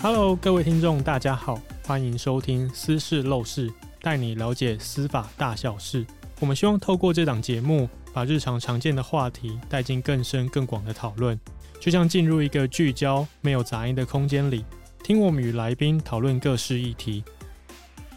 [0.00, 3.68] Hello，各位听众，大家好，欢迎收听《私事陋事》，
[4.00, 6.06] 带你了解司法大小事。
[6.38, 11.36] 我们希望透过这档节目，把日常常见的话题带进更深更广的讨论，
[11.80, 14.64] 就像进入一个聚焦、没有杂音的空间里，
[15.02, 17.24] 听我们与来宾讨论各式议题。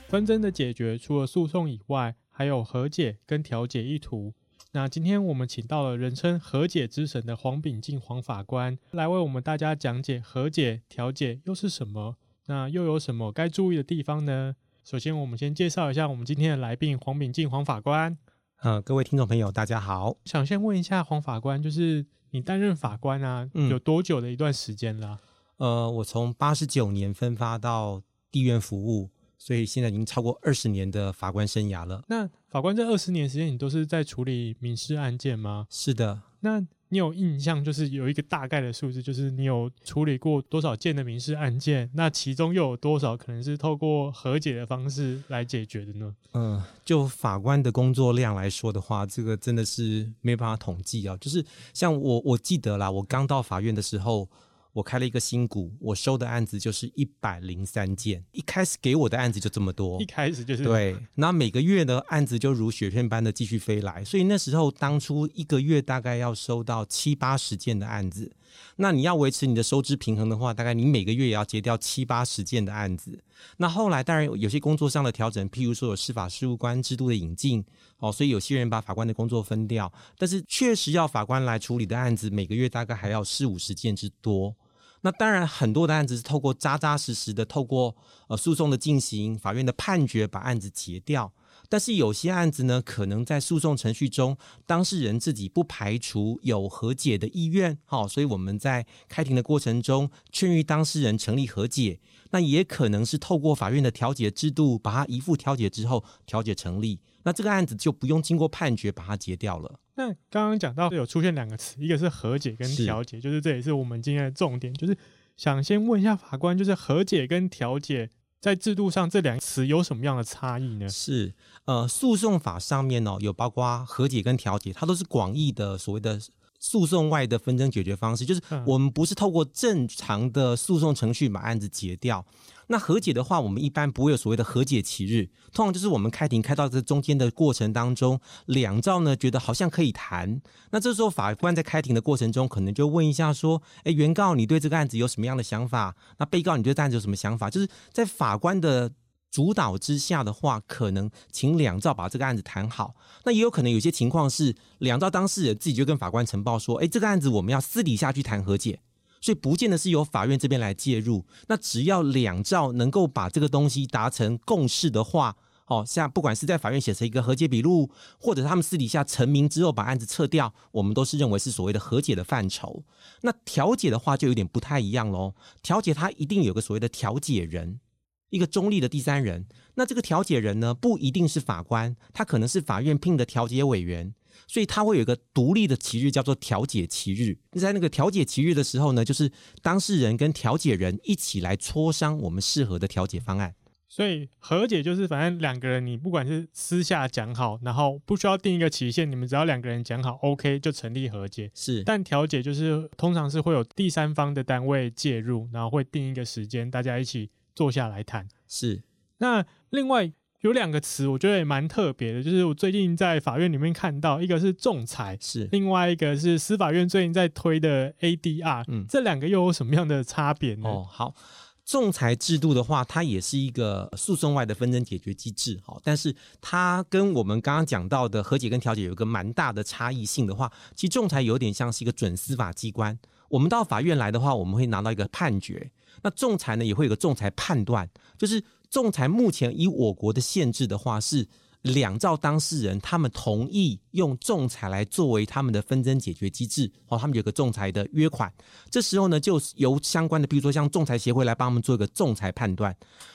[0.08, 4.32] 纷争的解决，除了诉讼以外，还有和解跟调解意图。
[4.74, 12.16] 那今天我们请到了人称“和解之神”的黄秉进黄法官，来为我们大家讲解和解、调解又是什么？
[12.46, 14.56] 那又有什么该注意的地方呢？
[14.86, 18.18] 首先，我们先介绍一下我们今天的来宾黄秉进黄法官。
[18.62, 20.16] 呃，各位听众朋友，大家好。
[20.24, 25.20] 想先问一下黄法官，就是你担任法官啊，嗯、有多久的一段时间了？
[25.58, 28.02] 呃，我从八十九年分发到
[28.32, 29.10] 地院服务。
[29.38, 32.04] 所以现在已经超过二十年的法官生涯了。
[32.08, 35.66] 那法官这二十年时间，你都是在处理民事案件吗？
[35.70, 36.22] 是的。
[36.42, 41.90] 那你有印象，就是有一个大概的数字，就是你有处理过多少件的民事案件？
[41.94, 46.14] 那其中又有多少可能是透过和解的方式来解决的呢？
[46.34, 51.16] 嗯，就法官的工作量来说的话，这个真的是没办法统计啊。
[51.22, 54.28] 就是像我，我记得啦，我刚到法院的时候。
[54.74, 58.24] 我开了一个新股，我收的案子就是一百零三件。
[58.32, 60.96] 一开始给我的案子就这么多，一开始就是对。
[61.16, 68.32] 那每个月的案子就如雪片般的继续飞来，所以那时候当初一个月大概要收到七八十件的案子。
[68.76, 73.24] 那你要维持你的收支平衡的话，大概你每个月也要结掉七八十件的案子。
[73.58, 77.64] 那后来当然有些工作上的调整，譬如说有司法事务官制度的引进，
[78.00, 79.92] 哦，所以有些人把法官的工作分掉。
[80.18, 84.56] 但是确实要法官来处理的案子，每个月大概还要四五十件之多。
[85.04, 87.96] 那当然，很多的案子是透过扎扎实实的，透过
[88.28, 91.32] 呃诉讼的进行，法院的判决把案子结掉。
[91.72, 102.02] 但是有些案子呢，可能在诉讼程序中，当事人自己不排除有和解的意愿，好，所以我们在开庭的过程中劝喻当事人成立和解。
[102.32, 107.00] 那也可能是透过法院的调解制度，把它移付调解之后，调解成立。
[107.24, 109.80] 那这个案子就不用经过判决把它结掉了。
[109.96, 114.98] 那刚刚讲到有出现两个词，一个是和解跟调解，是就是这也是我们今天的重点，就是
[115.38, 118.10] 想先问一下法官，就是和解跟调解
[118.42, 120.90] 在制度上这两个词有什么样的差异呢？
[120.90, 121.32] 是
[121.66, 126.20] 呃，诉讼法上面呢、哦、有包括和解跟调解，它都是广义的所谓的
[126.60, 132.26] 诉讼外的纷争解决方式，就是我们不是透过正常的诉讼程序把案子结掉。
[132.72, 145.96] 那和解的话，我们一般不会有所谓的和解期日，通常就是我们开庭开到这中间的过程当中，两造呢觉得好像可以谈，那这时候法官在开庭的过程中，可能就问一下说，哎，原告你对这个案子有什么样的想法？
[146.18, 147.50] 那被告你对这案子有什么想法？
[147.50, 148.94] 就是在法官的
[149.30, 152.96] 主导之下的话，可能请两造把这个案子谈好。
[153.26, 158.80] 那也有可能有些情况是，两造当事人自己就跟法官呈报说，哎，这个案子我们要私底下去谈和解。
[159.22, 165.38] 所以不见得是由法院这边来介入，那只要两造能够把这个东西达成共识的话，
[165.68, 172.84] 哦，像不管是在法院写成一个和解笔录，或者他们私底下成名之后把案子撤掉，我们都是认为是所谓的和解的范畴。
[173.22, 177.80] 那调解的话就有点不太一样喽，调解它一定有个所谓的调解人，
[178.32, 179.46] 一个中立的第三人。
[179.76, 184.14] 那这个调解人呢，不一定是法官，他可能是法院聘的调解委员。
[184.52, 187.38] 所以它会有一个独立的期日，叫做调解期日。
[187.58, 189.32] 在那个调解期日的时候呢，就是
[189.62, 193.56] 当事人跟调解人一起来磋商我们适合的调解方案。
[193.88, 201.50] 所以和解就是反正两个人，你不管是私下讲好，然后不需要定一个期限，你们只要两个人讲好，OK 就成立和解。
[201.56, 208.28] 是，但调解就是通常是会有第三方的单位介入，然后会定一个时间，大家一起坐下来谈。
[208.50, 208.84] 是，
[209.20, 210.12] 那另外。
[210.42, 215.48] 有两个词，我觉得也蛮特别的，就是我最近在法院里面看到，一个是仲裁，是。
[215.52, 220.68] 另外一个是司法院最近在推的 ADR，嗯，这两个又有什么样的差别呢？
[220.68, 221.14] 哦，好，
[221.64, 232.98] 仲裁制度的话，它也是一个诉讼外的纷争解决机制，好，但是它跟我们刚刚讲到的和解跟调解有一个蛮大的差异性的话，其实仲裁有点像是一个准司法机关，
[233.30, 235.70] 我们到法院来的话，我们会拿到一个判决，
[236.04, 238.44] 那仲裁呢也会有个仲裁判断，就是。
[238.72, 241.28] 仲裁目前以我国的限制的话，是
[241.64, 248.32] 两造当事人他们同意用仲裁来作为他们的纷争解决机制，哦，他们有个仲裁的约款，
[248.70, 252.74] 这时候呢，就由相关的，比如说像仲裁协会来帮他们做一个仲裁判断。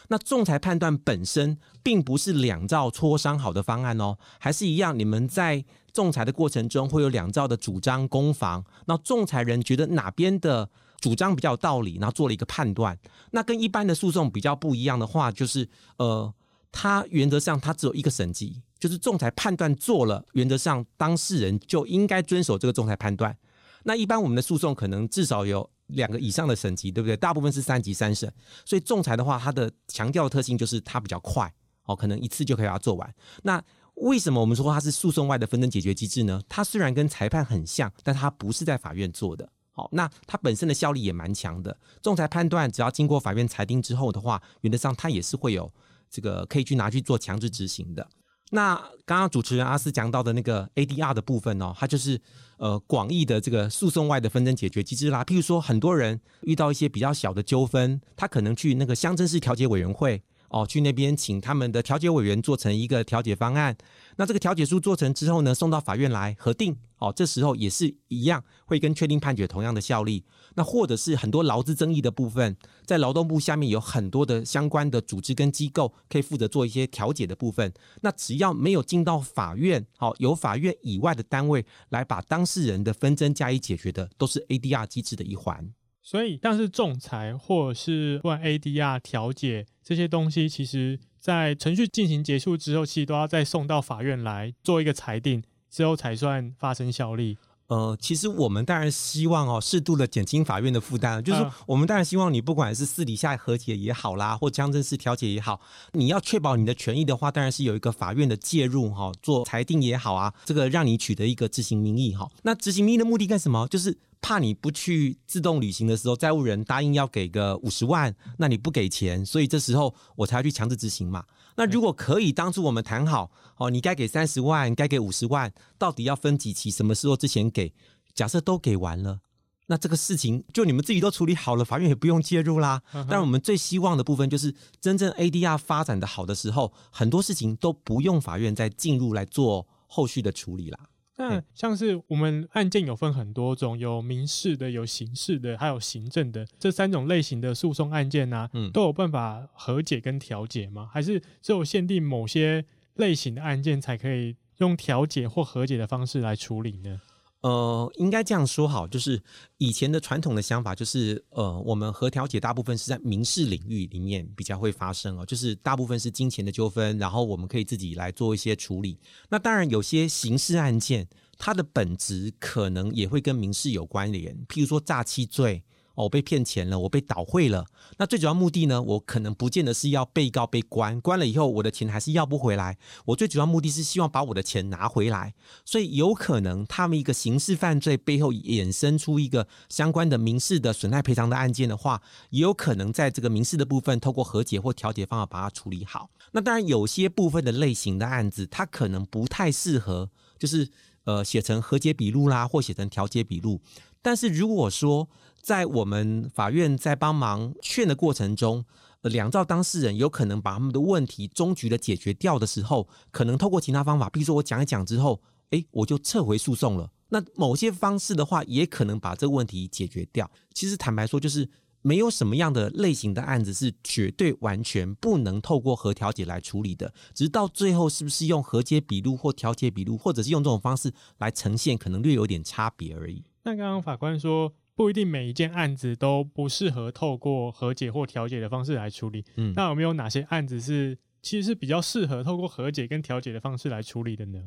[0.08, 10.68] 那仲裁判断本身并不是两造磋商好的方案哦，还是一样，你们在仲裁的过程中会有两造的主张攻防，那仲裁人觉得哪边的？
[11.06, 12.98] 主张比较有道理，然后做了一个判断。
[13.30, 15.68] 那跟一般的诉讼比较不一样的话，就是
[15.98, 16.34] 呃，
[16.72, 23.38] 它原则上它只有一个审级，就是仲裁判断做了，原则上当事人就应该遵守这个仲裁判断。
[23.84, 27.16] 那一般我们的诉讼可能至少有两个以上的审级，对不对？
[27.16, 28.28] 大部分是三级三审，
[28.64, 31.54] 所以仲裁的话，它的强调特性就是它比较快
[31.84, 33.14] 哦，可能一次就可以把它做完。
[33.44, 33.62] 那
[33.94, 36.42] 为什么我们说它是诉讼外的纷争解决机制呢？
[36.48, 39.48] 它虽然跟裁判很像，但它不是在法院做的。
[39.76, 41.76] 好，那它本身的效力也蛮强的。
[42.00, 45.70] 仲裁判断只要经过法院裁定之后的话，原则上它也是会有
[46.10, 48.08] 这个可以去拿去做强制执行的。
[48.52, 48.74] 那
[49.04, 52.18] 刚刚主持人阿斯讲到的那个 ADR 的部分哦，它就是
[52.56, 55.22] 呃广义的这个诉讼外的纷争解决机制啦。
[55.22, 60.22] 譬如说，很多人遇到一些比较小的纠纷，他可能去那个乡镇市调解委员会。
[60.48, 63.76] 哦，去那边请他们的调解委员做成一个调解方案。
[64.16, 66.76] 那这个调解书做成之后呢，送到法院来核定。
[66.98, 70.24] 哦，这时候也是一样，会跟确定判决同样的效力。
[70.54, 72.56] 那或者是很多劳资争议的部分，
[72.86, 77.70] 在劳动部下面有很多的相关的组织跟机构可以负责做一些调解的部分。
[78.00, 85.70] 那只要没有进到法院，好，由法院以外的单位来把当事人的纷争加以解决的，都是 ADR 机制的一环。
[86.08, 97.36] 所以，像是仲裁或者是问 ADR 调解这些东西，其实在程序进行结束之后，其实都要再送到法院来做一个裁定，之后才算发生效力。
[97.66, 105.60] 呃，其实我们当然希望哦，适度的减轻法院的负担，就是说我们当然希望你不管是私底下和解也好啦，或乡镇市调解也好，
[105.90, 112.30] 你要确保你的权益的话，当然是有一个法院的介入哈，做裁定也好啊，这个让你取得一个执行名义哈。
[112.44, 113.66] 那执行名义的目的干什么？
[113.66, 113.98] 就是。
[114.26, 121.24] 怕你不去自动履行的时候，债务人答应要给个五十万，那你不给钱，所以这时候我才要去强制执行嘛。
[121.54, 127.72] 那如果可以，当初我们谈好哦，你该给三十万，该给五十万，到底要分几期，什么时候之前给？
[128.16, 129.20] 假设都给完了，
[129.68, 132.82] 那这个事情就你们自己都处理好了，法院也不用介入啦。
[133.08, 140.80] 但我们最希望的部分就是，真正 ADR 发展的好的时候，很多事情都不用法院再进入来做后续的处理啦。
[141.16, 150.90] 那像是我们案件有分很多种，有民事的、有刑事的，还有行政的这三种类型的诉讼案件呢、啊，嗯，都有办法和解跟调解吗？
[150.92, 152.64] 还是只有限定某些
[152.94, 157.00] 类型的案件才可以用调解或和解的方式来处理呢？
[157.46, 159.22] 呃，应该这样说好，就是
[159.58, 168.98] 以前的传统的想法就是，呃，我们和调解大部分是在民事领域里面比较会发生哦，就是大部分是金钱的纠纷，然后我们可以自己来做一些处理。
[169.28, 171.06] 那当然有些刑事案件，
[171.38, 175.62] 它的本质可能也会跟民事有关联，譬如说诈欺罪。
[175.96, 177.66] 哦，我被骗钱了，我被倒汇了。
[177.96, 178.80] 那最主要目的呢？
[178.80, 182.76] 我可能不见得是要被告被关，关了以后我的钱还是要不回来。
[183.06, 185.34] 我最主要目的是希望把我的钱拿回来。
[185.64, 196.10] 所以有可能他们一个刑事犯罪背后衍生出一个相关的民事的损害赔偿的案件的话，也有可能在这个民事的部分透过和解或调解方法把它处理好。
[196.32, 200.68] 那当然有些部分的类型的案子，它可能不太适合，就是
[201.04, 203.62] 呃写成和解笔录啦，或写成调解笔录。
[204.02, 205.08] 但是如果说，
[205.46, 208.64] 在我们法院在帮忙劝的过程中，
[209.02, 216.90] 呃，两造当事人有可能把他们的问题终局的解决掉的时候，可能透过其他方法，比如说我讲一讲之后，诶，我就撤回诉讼了。
[217.10, 220.28] 那某些方式的话，也可能把这个问题解决掉。
[220.52, 221.48] 其实坦白说，就是
[221.80, 233.22] 没有什么样的类型的案子是绝对完全不能透过和调解来处理的，直到最后是不是用和解笔录或调解笔录，或者是用这种方式来呈现，可能略有点差别而已。
[233.44, 234.52] 那刚刚法官说。
[234.76, 239.24] 不一定每一件案子都不适合透过和解或调解的方式来处理。
[239.36, 244.38] 嗯，那有没有哪些案子是其实是比较适合透过和解跟调解的方式来处理的呢？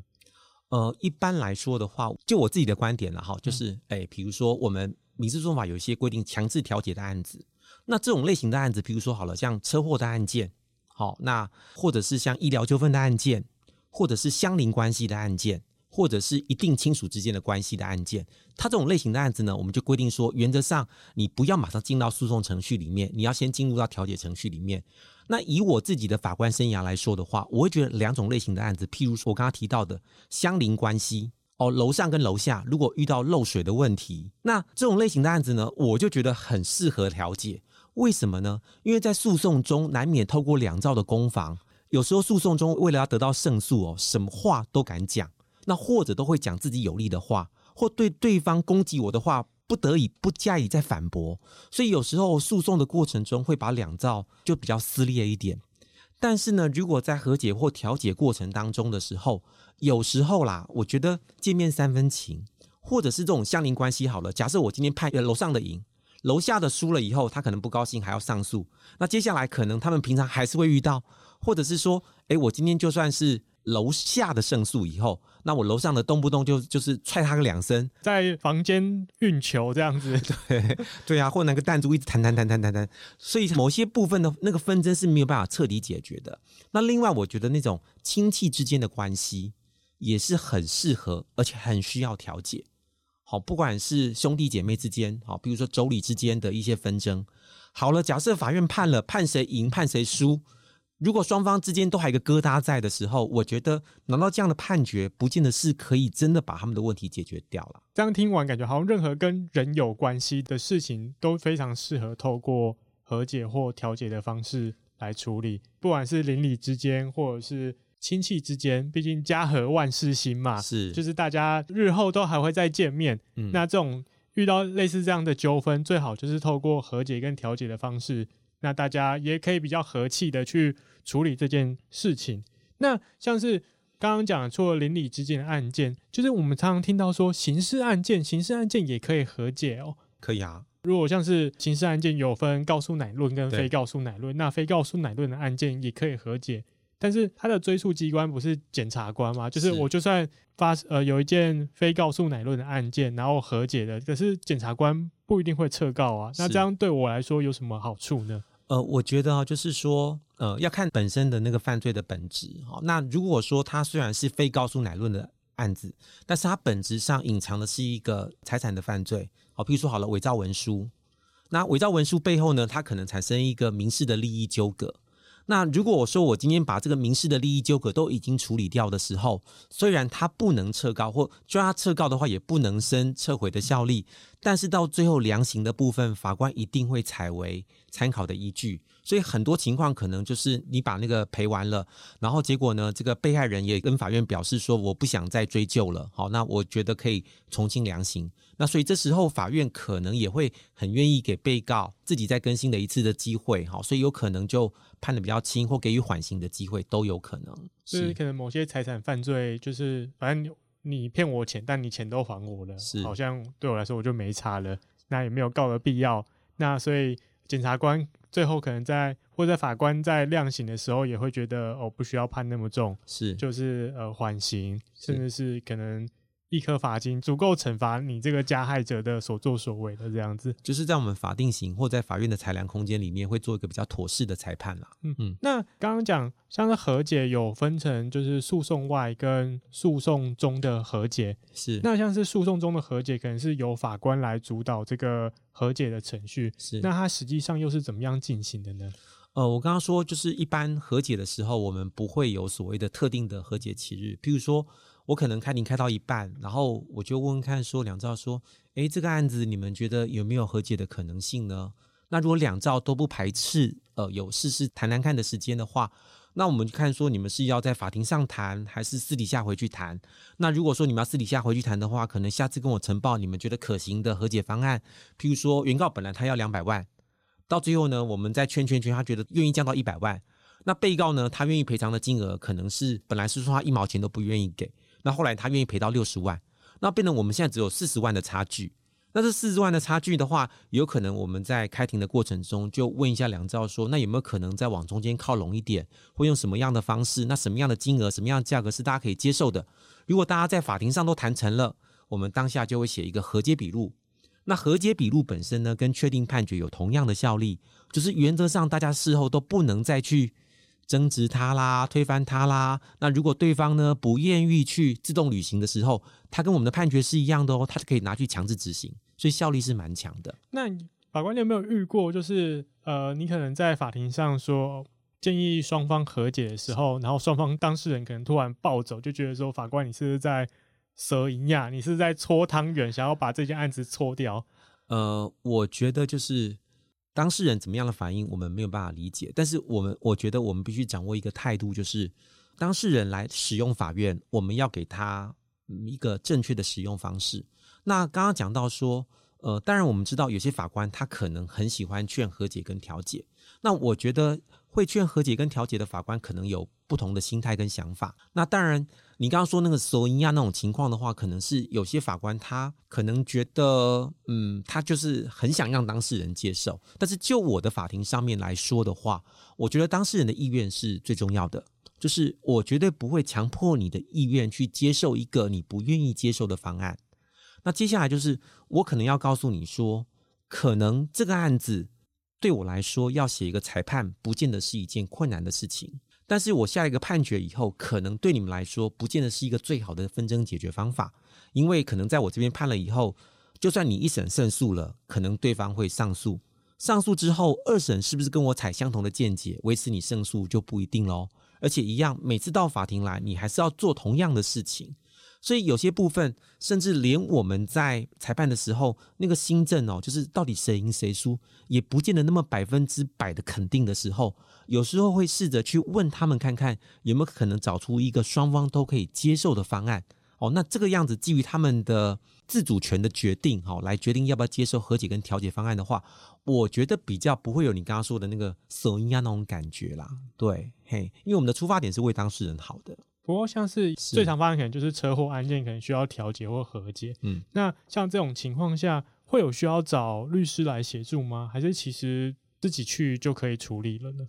[0.70, 7.44] 呃，一般来说的话，就我自己的观点了哈，就是哎，比如说我们民事诉讼法有一些规定强制调解的案子，
[7.86, 10.52] 那这种类型的案子，比如说好了，像车祸的案件，
[10.88, 13.46] 好，那或者是像医疗纠纷的案件，
[13.90, 15.64] 或者是相邻关系的案件。
[15.90, 24.84] 或者是一定亲属之间的关系的案件，它这种类型的案子呢，我们就规定说，原则上你不要马上进到诉讼程序里面，你要先进入到调解程序里面。
[25.28, 37.62] 那以我自己的法官生涯来说的话，我会觉得两种类型的案子，譬如说我刚刚提到的相邻关系哦，楼上跟楼下如果遇到漏水的问题，那这种类型的案子呢，我就觉得很适合调解。
[37.96, 38.62] 为什么呢？
[38.84, 41.58] 因为在诉讼中难免透过两造的攻防，
[41.90, 45.30] 有时候诉讼中为了要得到胜诉哦，什么话都敢讲。
[45.70, 55.62] 那或者都会讲自己有利的话，或对对方攻击我的话，不得已不加以再反驳，所以有时候诉讼的过程中会把两造就比较撕裂一点。
[56.20, 59.44] 但是呢，如果在和解或调解过程当中的时候，
[59.78, 62.44] 有时候啦，我觉得见面三分情，
[62.82, 64.34] 或者是这种相邻关系好了。
[64.34, 65.86] 假设我今天判楼上的赢，
[66.24, 68.66] 楼下的输了以后，他可能不高兴，还要上诉。
[68.98, 71.04] 那接下来可能他们平常还是会遇到，
[71.40, 73.44] 或者是说，诶，我今天就算是。
[73.70, 86.40] 楼下的胜诉以后，那我楼上的动不动就就是踹他个两声，在房间运球这样子， 对对啊，或那个弹珠一直弹弹弹弹弹弹，所以某些部分的那个纷争是没有办法彻底解决的。
[86.72, 89.54] 那另外，我觉得那种亲戚之间的关系
[90.00, 92.66] 也是很适合，而且很需要调解。
[93.24, 97.26] 好，不管是兄弟姐妹之间，好，比如说妯娌之间的一些纷争，
[97.72, 100.42] 好了，假设法院判了，判谁赢，判谁输。
[101.00, 107.82] 如果双方之间都还有一个疙瘩在的时候，我觉得难道这样的判决，不见得是可以真的把他们的问题解决掉了。
[107.94, 115.62] 这样听完，感觉好像任何跟人有关系的事情，都非常适合透过和解或调解的方式来处理。
[115.80, 123.18] 不管是邻里之间，或者是亲戚之间，毕竟家和万事兴嘛，是，就是大家日后都还会再见面。
[123.38, 124.04] 嗯，那这种
[124.34, 128.28] 遇到类似这样的纠纷，最好就是透过和解跟调解的方式。
[128.62, 132.44] 那大家也可以比较和气的去处理这件事情。
[132.80, 133.60] 那像是
[133.98, 139.96] 刚刚讲，除了邻里之间的案件，就是我们常常听到说刑事案件，刑事案件也可以和解哦。
[140.20, 140.66] 可以啊。
[140.84, 146.64] 如果像是刑事案件有分告诉乃论跟非告诉乃论，那非告诉乃论的案件也可以和解。
[146.98, 149.50] 但是他的追诉机关不是检察官吗？
[149.50, 156.32] 就是我就算发呃有一件非告诉乃论的案件，然后和解的，可是检察官不一定会撤告啊。
[156.38, 158.44] 那这样对我来说有什么好处呢？
[158.70, 162.48] 呃，我觉得啊，就是说，呃，要看本身的那个犯罪的本质。
[162.68, 165.94] 好，那如果说它虽然是非告诉乃论的案子，
[166.28, 169.28] 但是它本质上隐藏的是一个财产的犯罪。
[169.54, 170.88] 好，譬如说好了，伪造文书。
[171.50, 174.94] 那伪造文书背后呢，它可能产生一个民事的利益纠葛。
[175.50, 179.42] 那如果我说我今天把这个民事的利益纠葛都已经处理掉的时候，
[179.72, 184.06] 虽然他不能撤告，或就他撤告的话，也不能生撤回的效力，
[184.40, 188.80] 但是到最后量刑的部分，法官一定会采为参考的依据。
[189.04, 191.88] 所以很多情况可能就是你把那个赔完了，
[192.20, 196.08] 然后结果呢，这个被害人也跟法院表示说，我不想再追究了。
[196.14, 198.30] 好，那我觉得可以从轻量刑。
[198.60, 203.64] 那所以这时候法院可能也会很愿意给被告自己再更新的一次的机会。
[203.66, 207.56] 好，所以有可能就判的比较轻，或给予缓刑的机会都有可能。
[207.86, 216.26] 是可能某些财产犯罪，就是反正你骗我钱，但你钱都还我了，是好像对我来说我就没差了，那也没有告的必要。
[216.58, 218.08] 那所以检察官。
[218.32, 226.08] 最后可能在或者法官在量刑的时候也会觉得哦，不需要判那么重，是就是呃缓刑，甚至是可能。
[226.50, 234.90] 一颗罚金足够惩罚你这个加害者的所作所为的这样子，就是在我们法定刑或在法院的裁量空间里面会做一个比较妥适的裁判啦。
[235.04, 235.36] 嗯嗯。
[235.42, 241.38] 那刚刚讲像是和解有分成，就是诉讼外跟诉讼中的和解。
[241.54, 241.80] 是。
[241.84, 246.52] 那像是诉讼中的和解，可能是由法官来主导这个和解的程序。
[246.58, 246.82] 是。
[246.82, 248.92] 那它实际上又是怎么样进行的呢？
[249.34, 254.66] 呃，我刚刚说就是一般和解的时候，我们不会有所谓的特定的和解期日，譬如说。
[255.10, 258.40] 我可能开庭开到一半，然后我就问问看，说两兆说，
[258.76, 261.74] 哎，这个案子你们觉得有没有和解的可能性呢？
[262.10, 265.92] 那如果两兆都不排斥，呃，有试试谈谈看的时间的话，
[266.36, 270.00] 那我们就看说你们是要在法庭上谈，还是私底下回去谈？
[270.38, 274.80] 那如果说你们要私底下回去谈的话，可能下次跟我呈报你们觉得可行的和解方案。
[275.18, 276.86] 譬如说，原告本来他要两百万，
[277.48, 280.22] 到最后呢，我们再劝劝劝，他觉得愿意降到一百万。
[280.66, 284.72] 那被告呢，他愿意赔偿的金额可能是本来是说他一毛钱都不愿意给。
[285.04, 286.42] 那后来他愿意赔到六十万，
[286.82, 288.74] 那变成我们现在只有四十万的差距。
[289.12, 297.26] 那这四十万的差距的话，有可能我们在开庭的过程中就问一下两造说，那有没有可能再往中间靠拢一点，会用什么样的方式？
[297.26, 299.66] 那什么样的金额、什么样的价格是大家可以接受的？
[300.06, 301.76] 如果大家在法庭上都谈成了，
[302.10, 303.94] 我们当下就会写一个和解笔录。
[304.44, 307.60] 那和解笔录本身呢，跟确定判决有同样的效力，
[307.92, 310.34] 就是原则上大家事后都不能再去。
[310.90, 312.82] 争执他啦，推翻他啦。
[313.00, 320.34] 那如果对方呢不愿意去自动履行的时候，他跟我们的判决是一样的哦，他就可以拿去强制执行，所以效力是蛮强的。
[320.50, 320.68] 那
[321.12, 324.84] 法官你有没有遇过，就是呃，你可能在法庭上说
[325.22, 330.50] 建议双方和解的时候，然后双方当事人可能突然暴走，就觉得说法官你是不是在
[330.96, 331.70] 蛇营呀？
[331.70, 334.44] 你是在搓汤圆，想要把这件案子搓掉？
[334.88, 336.58] 呃，我觉得就是。
[337.20, 339.30] 当事人怎么样的反应，我们没有办法理解。
[339.36, 342.10] 但是我们，我觉得我们必须掌握一个态度，就是
[342.58, 345.36] 当事人来使用法院，我们要给他
[345.86, 347.46] 一个正确的使用方式。
[347.84, 349.06] 那刚刚讲到说，
[349.42, 353.26] 呃，当然我们知道有些法官他可能很喜欢劝和解跟调解。
[353.60, 358.16] 那我觉得会劝和解跟调解的法官可能有不同的心态跟想法。
[358.32, 358.88] 那当然。
[359.22, 366.80] 你刚刚说那个索因亚那种情况的话，可能是有些法官他可能觉得，嗯，他就是很想让当事人接受。
[366.98, 369.22] 但是就我的法庭上面来说的话，
[369.58, 371.66] 我觉得当事人的意愿是最重要的。
[372.00, 376.98] 就是我绝对不会强迫你的意愿去接受一个你不愿意接受的方案。
[377.64, 380.06] 那接下来就是我可能要告诉你说，
[380.48, 381.90] 可能这个案子
[382.40, 386.00] 对我来说要写一个裁判，不见得是一件困难的事情。
[386.30, 391.12] 但是我下一个判决以后，可能对你们来说不见得是一个最好的纷争解决方法，
[391.54, 393.16] 因为可能在我这边判了以后，
[393.60, 396.40] 就算你一审胜诉了，可能对方会上诉，
[396.78, 401.28] 上诉之后二审是不是跟我采相同的见解，维持你胜诉就不一定喽。
[401.62, 404.96] 而且一样，每次到法庭来，你还是要做同样的事情。
[405.42, 414.36] 所以有些部分，甚至连我们在裁判的时候，那个新证哦，就是到底谁赢谁输，也不见得那么百分之百的肯定的时候，
[414.68, 420.04] 有时候会试着去问他们看看，有没有可能找出一个双方都可以接受的方案。
[420.40, 422.18] 哦，那这个样子基于他们的
[422.48, 426.02] 自主权的决定，好，来决定要不要接受和解跟调解方案的话，
[426.46, 430.10] 我觉得比较不会有你刚刚说的那个手一样那种感觉啦。
[430.38, 432.98] 对，嘿，因为我们的出发点是为当事人好的。
[433.30, 437.16] 不过，像是最常发生可能就是车祸案件，可能需要调解或和解。
[437.22, 441.48] 嗯，那像这种情况下，会有需要找律师来协助吗？
[441.54, 444.26] 还是其实自己去就可以处理了呢？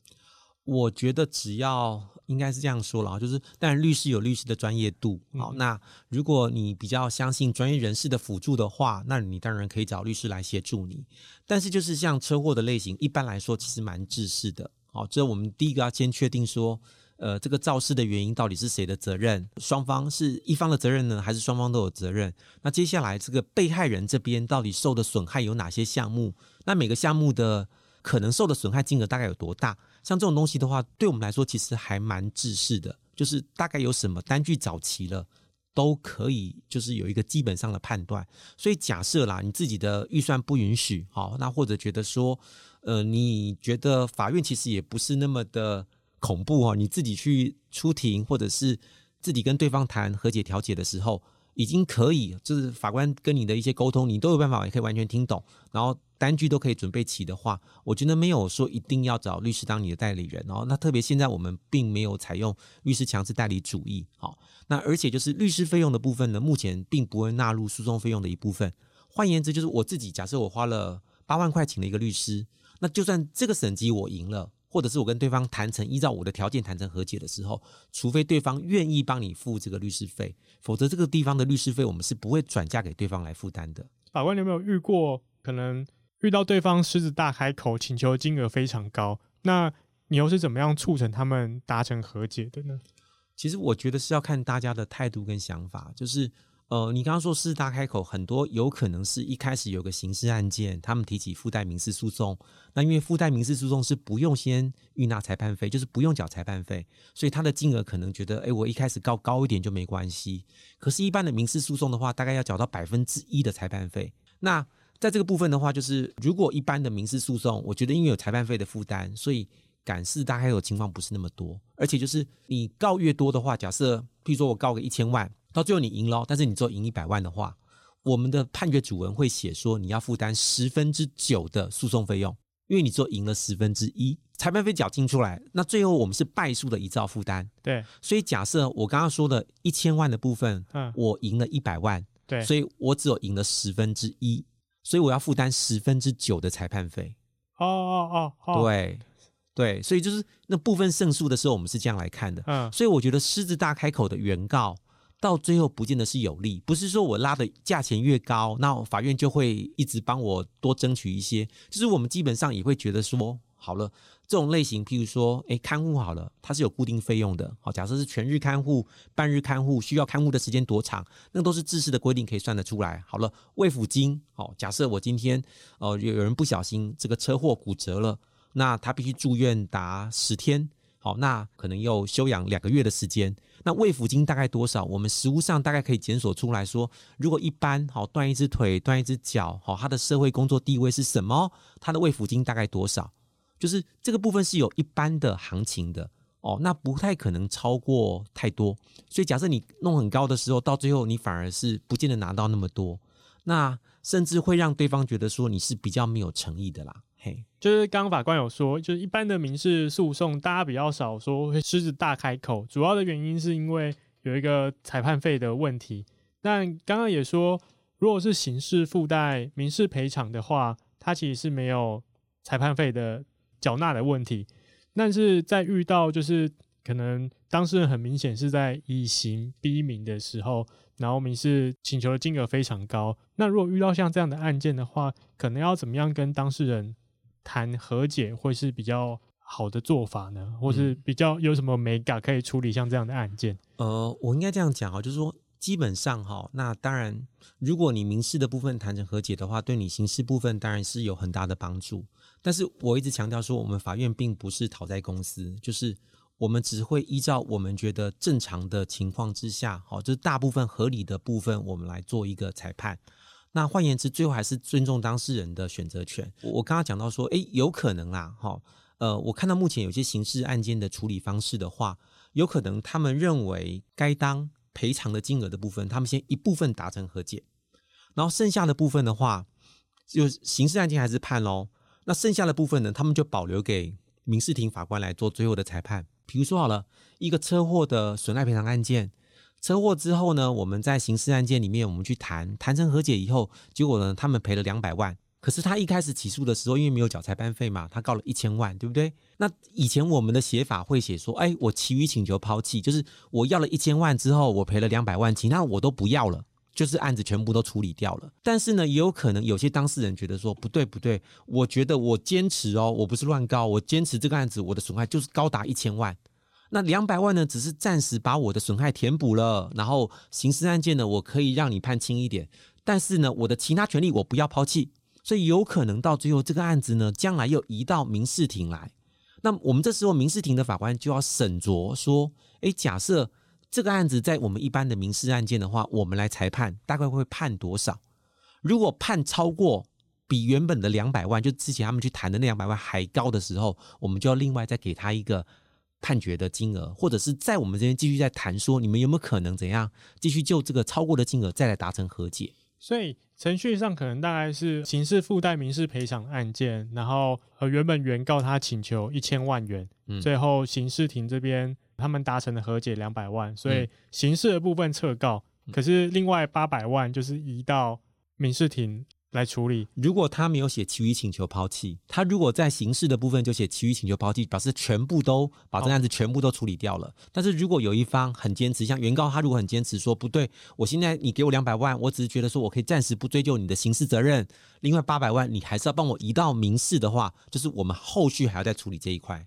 [0.65, 5.19] 我觉得只要应该是这样说了，就是当然律师有律师的专业度。
[5.33, 5.81] 好，那
[6.11, 11.07] 如果你比较相信专业人士的辅助的话，那你当然可以找律师来协助你。
[11.47, 14.71] 但是就是像车祸的类型，一般来说其实蛮制式的。
[14.93, 16.79] 好，这我们第一个要先确定说。
[17.21, 19.47] 呃，这个肇事的原因到底是谁的责任？
[19.59, 22.33] 双方是一方的责任呢，还是双方都有责任？
[22.63, 26.35] 那接下来这个被害人这边到底受的损害有哪些项目？
[26.65, 27.69] 那每个项目的
[28.01, 29.77] 可能受的损害金额大概有多大？
[30.03, 35.27] 像这种东西的话，对我们来说其实还蛮制式的，就是大概有什么单据找齐了，
[35.75, 38.27] 都可以就是有一个基本上的判断。
[38.57, 42.41] 所以假设啦，你自己的预算不允许，好，那或者觉得说，
[42.81, 45.87] 呃，你觉得法院其实也不是那么的。
[46.21, 46.77] 恐怖哦！
[46.77, 48.79] 你自己去出庭，或者是
[49.21, 51.21] 自己跟对方谈和解调解的时候，
[51.55, 60.65] 已经可以，就是法官跟你的一些沟通，你都有办法，也可以完全听懂，然后单据都可以准备齐的话，我觉得没有说一定要找律师当你的代理人哦。
[60.69, 68.73] 那特别现在我们并没有采用律师强制代理主义，好，那而且就是律师费用的部分呢，目前并不会纳入诉讼费用的一部分。
[69.09, 72.47] 换言之，就是我自己假设我花了八万块请了一个律师，
[72.79, 74.51] 那就算这个审级我赢了。
[74.73, 83.85] 或者是我跟对方谈成，依照我的条件谈成和解的时候，除非对方愿意帮你付这个律师费，否则这个地方的律师费我们是不会转嫁给对方来负担的。
[84.13, 85.85] 法官，你有没有遇过可能
[86.21, 89.73] 遇到对方狮子大开口，请求金额非常高，那
[90.09, 92.81] 你又是怎么样促成他们达成和解的呢？
[93.35, 96.31] 其实我觉得是要看大家的态度跟想法，就是。
[96.71, 102.39] 呃，你刚刚说狮子大开口，很多有可能是一开始有个刑事案件，他们提起附带民事诉讼。
[102.75, 110.45] 那因为附带民事诉讼是不用先预纳裁判费，就是不用缴裁判费，所以他的金额可能觉得，哎，我一开始告高一点就没关系。
[110.79, 114.13] 可是，一般的民事诉讼的话，大概要缴到百分之一的裁判费。
[114.39, 114.65] 那
[115.01, 119.49] 在这个部分的话，就是如果一般的民事诉讼，我觉得因为有裁判费的负担，所以
[119.85, 121.61] 敢四大开口情况不是那么多。
[121.75, 125.29] 而且就是你告越多的话，假设譬如说我告个一千万。
[125.53, 127.57] 到最后你赢了，但是你只有赢一百万的话，
[128.03, 132.35] 我们的判决主文会写说你要负担十分之九的诉讼费用，
[132.69, 137.51] 因为你只有赢了十分之一，裁判费缴清出来，那最后我们是败诉的一照负担。
[137.63, 144.45] 对，所以假设我刚刚说的一千万的部分，嗯，我赢了一百万，对，所以我只有赢了十分之一，
[144.83, 147.17] 所以我要负担十分之九的裁判费。
[147.59, 148.99] 哦哦哦，对
[149.55, 152.43] 对，所以就是那部分胜诉的时候，我们是这样来看的。
[152.47, 154.75] 嗯，所以我觉得狮子大开口的原告。
[155.21, 161.47] 到最后不见得是有利，不是说我拉的价钱越高，那法院就会一直帮我多争取一些。
[161.69, 163.93] 就是我们基本上也会觉得说，好了，
[164.27, 167.55] 这种类型，譬如说，诶，看护好了，它是有固定费用的。
[167.61, 173.05] 好，假设是全日看护、半日看护，需要看护的时间多长，那都是制式的规定，可以算得出来。
[173.07, 175.43] 好了，慰抚金，好，假设我今天，
[175.79, 178.19] 哦，有有人不小心这个车祸骨折了，
[178.55, 180.71] 那他必须住院达十天。
[181.03, 183.35] 好，那可能又休养两个月的时间。
[183.65, 184.85] 那慰抚金大概多少？
[184.85, 191.51] 我们实务上大概可以检索出来说，如果一般好断一只腿、断一只脚，好，他的社会工作地位是什么？
[191.81, 193.11] 他的慰抚金大概多少？
[193.59, 196.11] 就是这个部分是有一般的行情的
[196.43, 198.77] 哦，那不太可能超过太多。
[199.09, 203.01] 所以假设你弄很高的时候，到最后你反而是不见得拿到那么多，
[203.45, 207.03] 那甚至会让对方觉得说你是比较没有诚意的啦。
[207.23, 216.07] 嘿，就是刚刚法官有说，就是一般的民事诉讼，大家比较少说会狮子大开口，主要的原因是因为有一个裁判费的问题。
[216.41, 217.61] 但刚刚也说，
[217.99, 222.03] 如果是刑事附带民事赔偿的话，它其实是没有
[222.43, 223.23] 裁判费的
[223.61, 224.47] 缴纳的问题。
[224.95, 226.51] 但是在遇到就是
[226.83, 233.17] 可能当事人很明显是在以刑逼民的时候，然后民事请求的金额非常高。
[233.37, 236.97] 那如果遇到像这样的案件的话，可能要怎么样跟当事人
[237.45, 240.55] 谈和解，会是比较好的做法呢？
[240.61, 243.59] 或是比较有什么美感可以处理像这样的案件？
[243.77, 245.35] 呃，我应该这样讲啊，就是说。
[245.61, 252.07] 基本上哈，那当然，如果你民事的部分谈成和解的话，对你刑事部分当然是有很大的帮助。
[252.41, 255.95] 但是我一直强调说，我们法院并不是讨债公司，就是
[256.39, 262.99] 我们只会依照我们觉得正常的情况之下，好，就是大部分合理的部分，我们来做一个裁判。
[263.53, 266.33] 那换言之，最后还是尊重当事人的选择权。
[266.43, 268.61] 我刚刚讲到说，诶，有可能啦，哈，
[268.99, 271.99] 呃，我看到目前有些刑事案件的处理方式的话，
[272.33, 274.51] 有可能他们认为该当。
[274.73, 277.43] 赔偿的金额的部分，他们先一部分达成和解，
[278.15, 279.47] 然后剩下的部分的话，
[280.07, 281.69] 就刑事案件还是判喽。
[282.05, 286.07] 那剩下的部分呢，他们就保留给民事庭法官来做最后的裁判。
[286.25, 286.87] 比如说好了，
[287.19, 289.11] 一个车祸的损害赔偿案件，
[289.61, 295.17] 车祸之后呢，我们在刑事案件里面，我们去谈，谈成和解以后，结果呢，他们赔了两百万。
[295.41, 299.11] 可是他一开始起诉的时候，因为没有缴裁判费嘛，他告了一千万，对不对？
[299.39, 306.45] 那以前我们的写法会写说，哎，我其余请求抛弃，就是我要了一千万之后，我赔了两百万，其他我都不要了，
[306.75, 308.31] 就是案子全部都处理掉了。
[308.43, 316.15] 但是呢，也有可能有些当事人觉得说，不对不对，我觉得我坚持哦，我不是乱告，我坚持这个案子我的损害就是高达一千万，
[316.71, 322.49] 那两百万呢，只是暂时把我的损害填补了，然后刑事案件呢，我可以让你判轻一点，
[322.85, 324.91] 但是呢，我的其他权利我不要抛弃。
[325.23, 328.91] 所以有可能到最后这个案子呢，将来又移到民事庭来。
[329.43, 333.31] 那我们这时候民事庭的法官就要审酌说：诶，假设
[333.71, 338.01] 这个案子在我们一般的民事案件的话，我们来裁判，大概会判多少？
[338.63, 339.85] 如果判超过
[340.27, 345.47] 比原本的两百万，就之前他们去谈的那两百万还高的时候，我们就要另外再给他一个
[346.01, 352.53] 判决的金额，或者是在我们这边继续在谈说，你们有没有可能怎样继续就这个超过的金额再来达成和解？
[352.79, 368.01] 所以程序上可能大概是刑事附带民事赔偿案件，然后呃原本原告他请求一千万元，嗯，最后刑事庭这边他们达成了和解两百万，所以刑事的部分撤告，嗯，可是另外八百万就是移到
[368.37, 369.05] 民事庭。
[369.33, 369.87] 来处理。
[369.95, 377.15] 如果他没有写其余请求抛弃，他如果在刑事的部分就写其余请求抛弃，表示全部都把这个案子全部都处理掉了。
[377.33, 384.47] 但是如果有一方很坚持，像原告他如果很坚持说不对，我现在你给我两百万，我只是觉得说我可以暂时不追究你的刑事责任，
[384.81, 389.47] 另外八百万你还是要帮我移到民事的话，就是我们后续还要再处理这一块。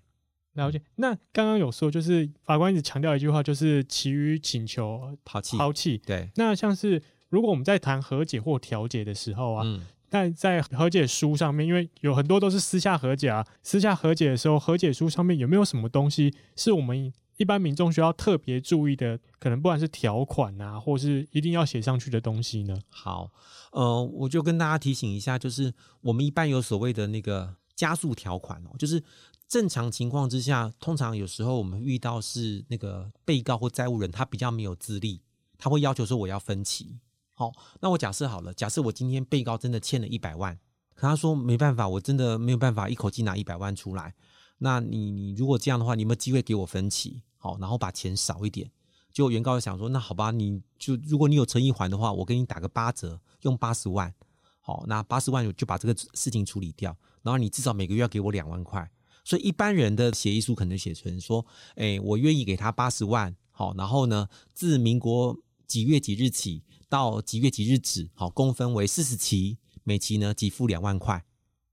[0.54, 0.80] 了解。
[0.96, 5.98] 那刚刚有说，就是法官一直强调一句话，就是其余请求抛弃抛弃。
[5.98, 6.30] 对。
[6.36, 7.02] 那像是。
[7.34, 19.18] 如果我们在谈和解或调解的时候啊，嗯，但在和解书上面，因为有很多都是私下和解啊，私下和解的时候，和解书上面有没有什么东西是我们一般民众需要特别注意的？
[19.40, 22.78] 可能不管是条款啊，或是一定要写上去的东西呢？
[22.88, 23.28] 好，
[23.72, 29.02] 呃，我就跟大家提醒一下，就是我们一般有所谓的那个加速条款哦，就是
[29.48, 35.20] 正常情况之下，通常有时候我们遇到是那个被告或债务人他比较没有资历，
[35.58, 37.00] 他会要求说我要分期。
[37.34, 40.56] 好，那我假设好了，假设我今天被告真的欠了一百万，
[40.94, 44.14] 可他说没办法，我真的没有办法一口气拿一百万出来。
[44.58, 47.22] 那你你如果这样的话，你有没有机会给我分期？
[47.36, 48.70] 好，然后把钱少一点。
[49.12, 54.14] 就原告想说，那好吧，你就如果你有诚意还的话，我给你打个八折，用八十万。
[54.60, 58.88] 好，那八十万就把这个事情处理掉，然后你至少每个月要给我两万块。
[59.24, 61.44] 所以一般人的协议书可能写成说，
[61.74, 63.34] 哎，我愿意给他八十万。
[63.50, 65.36] 好，然后呢，自民国
[65.74, 66.62] 几月几日起。
[66.88, 71.24] 到几月几日止，好，共分为四十期，每期呢给付两万块，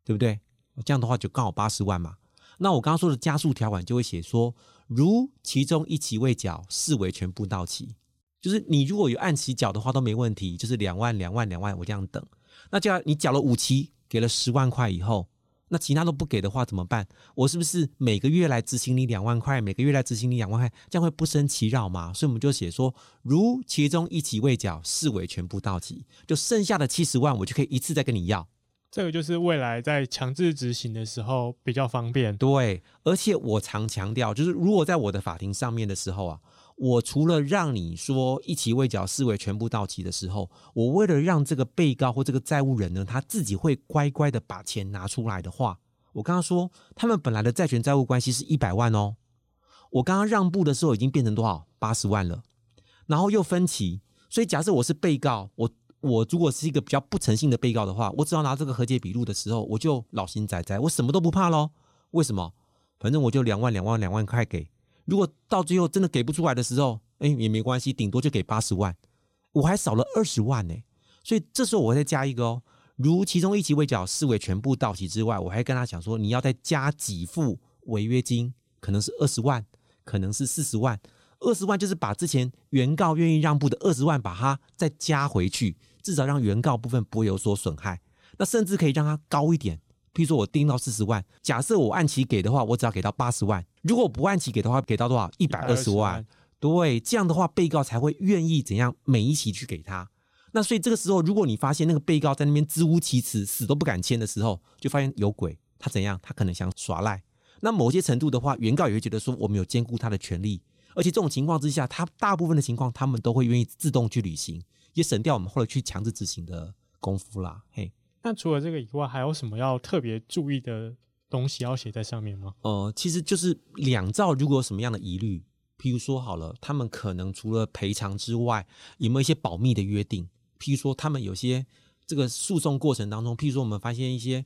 [0.03, 0.39] 对不对？
[0.83, 2.15] 这样的话就刚好八十万嘛。
[2.57, 4.55] 那我刚刚说的加速条款就会写说，
[4.87, 7.95] 如其中一期未缴，视为全部到期。
[8.41, 12.25] 就是你如果有按期缴的话都没问题，就是两万、两万、两万，我这样等。
[12.71, 15.27] 那这样你缴了五期，给了十万块以后。
[15.73, 17.07] 那其他都不给的话怎么办？
[17.34, 19.62] 我是不是每个月来执行你两万块？
[19.62, 22.13] 每个月来执行你两万块，这样会不生其扰吗？
[22.13, 28.47] 所以我们就写说，如其中一期未缴，视为全部到期，就剩下的七十万，我就可以一次再跟你要。
[28.91, 32.36] 这个就是未来在强制执行的时候比较方便。
[32.36, 36.39] 对，而且我常强调，就是如果在我的法庭上面的时候啊。
[36.81, 45.77] 我除了让你说一期未缴视为全部到期的时候，我为了让这个被告或这个债务人呢，他自己会乖乖的把钱拿出来的话，
[46.13, 49.17] 我刚刚说他们本来的债权债务关系是一百万哦，
[49.91, 51.67] 我刚刚让步的时候已经变成多少？
[51.77, 52.41] 八十万了，
[53.05, 61.69] 然后又分期，所以假设我是被告，我我如果是一个比较不诚信的被告的话，我只要拿这个和解笔录的时候，我就老心仔仔，我什么都不怕喽。
[62.09, 62.53] 为什么？
[62.99, 64.67] 反正我就两万两万两万块给。
[65.12, 68.95] 如果到最后真的给不出来的时候，哎，也没关系，顶多就给八十万，
[69.52, 70.74] 我还少了二十万呢。
[71.21, 72.62] 所以这时候我再加一个哦，
[72.95, 79.65] 如其中一期未缴视为全部到期之外，我还跟他讲说，你要再加几付违约金，可能是二十万，
[80.06, 80.97] 可能是四十万。
[81.41, 88.00] 二十万就是把之前原告愿意让步的二十万，把它再加回去，至少让原告部分不会有所损害。
[88.38, 89.76] 那甚至可以让它高一点，
[90.13, 93.65] 譬如说我定到四十万，假设我按期给的话，我只要给到八十万。
[93.81, 95.29] 如果不按期给的话，给到多少？
[95.37, 96.25] 一百二十万。
[96.59, 100.09] 对，这样的话被告才会愿意怎样每一期去给他。
[100.51, 105.57] 那所以这个时候，如果你发现那个被告在那边支吾其词，死都不敢签的时候，就发现有鬼。
[105.79, 106.19] 他怎样？
[106.21, 107.23] 他可能想耍赖。
[107.61, 110.61] 那某些程度的话，原告也会觉得说，我们有兼顾他的权利。
[110.93, 114.61] 而且这种情况之下，他大部分的情况，他们都会愿意自动去履行，
[114.93, 117.63] 也省掉我们后来去强制执行的功夫啦。
[117.71, 117.91] 嘿，
[118.21, 120.93] 那除了这个以外，还有什么要特别注意的
[121.31, 122.53] 东西要写在上面吗？
[122.61, 125.43] 呃，其实就是两造如果有什么样的疑虑，
[125.79, 128.67] 譬如说好了，他们可能除了赔偿之外，
[128.97, 130.29] 有没有一些保密的约定？
[130.59, 131.65] 譬如说他们有些
[132.05, 134.45] 这个诉讼过程当中，譬如说我们发现一些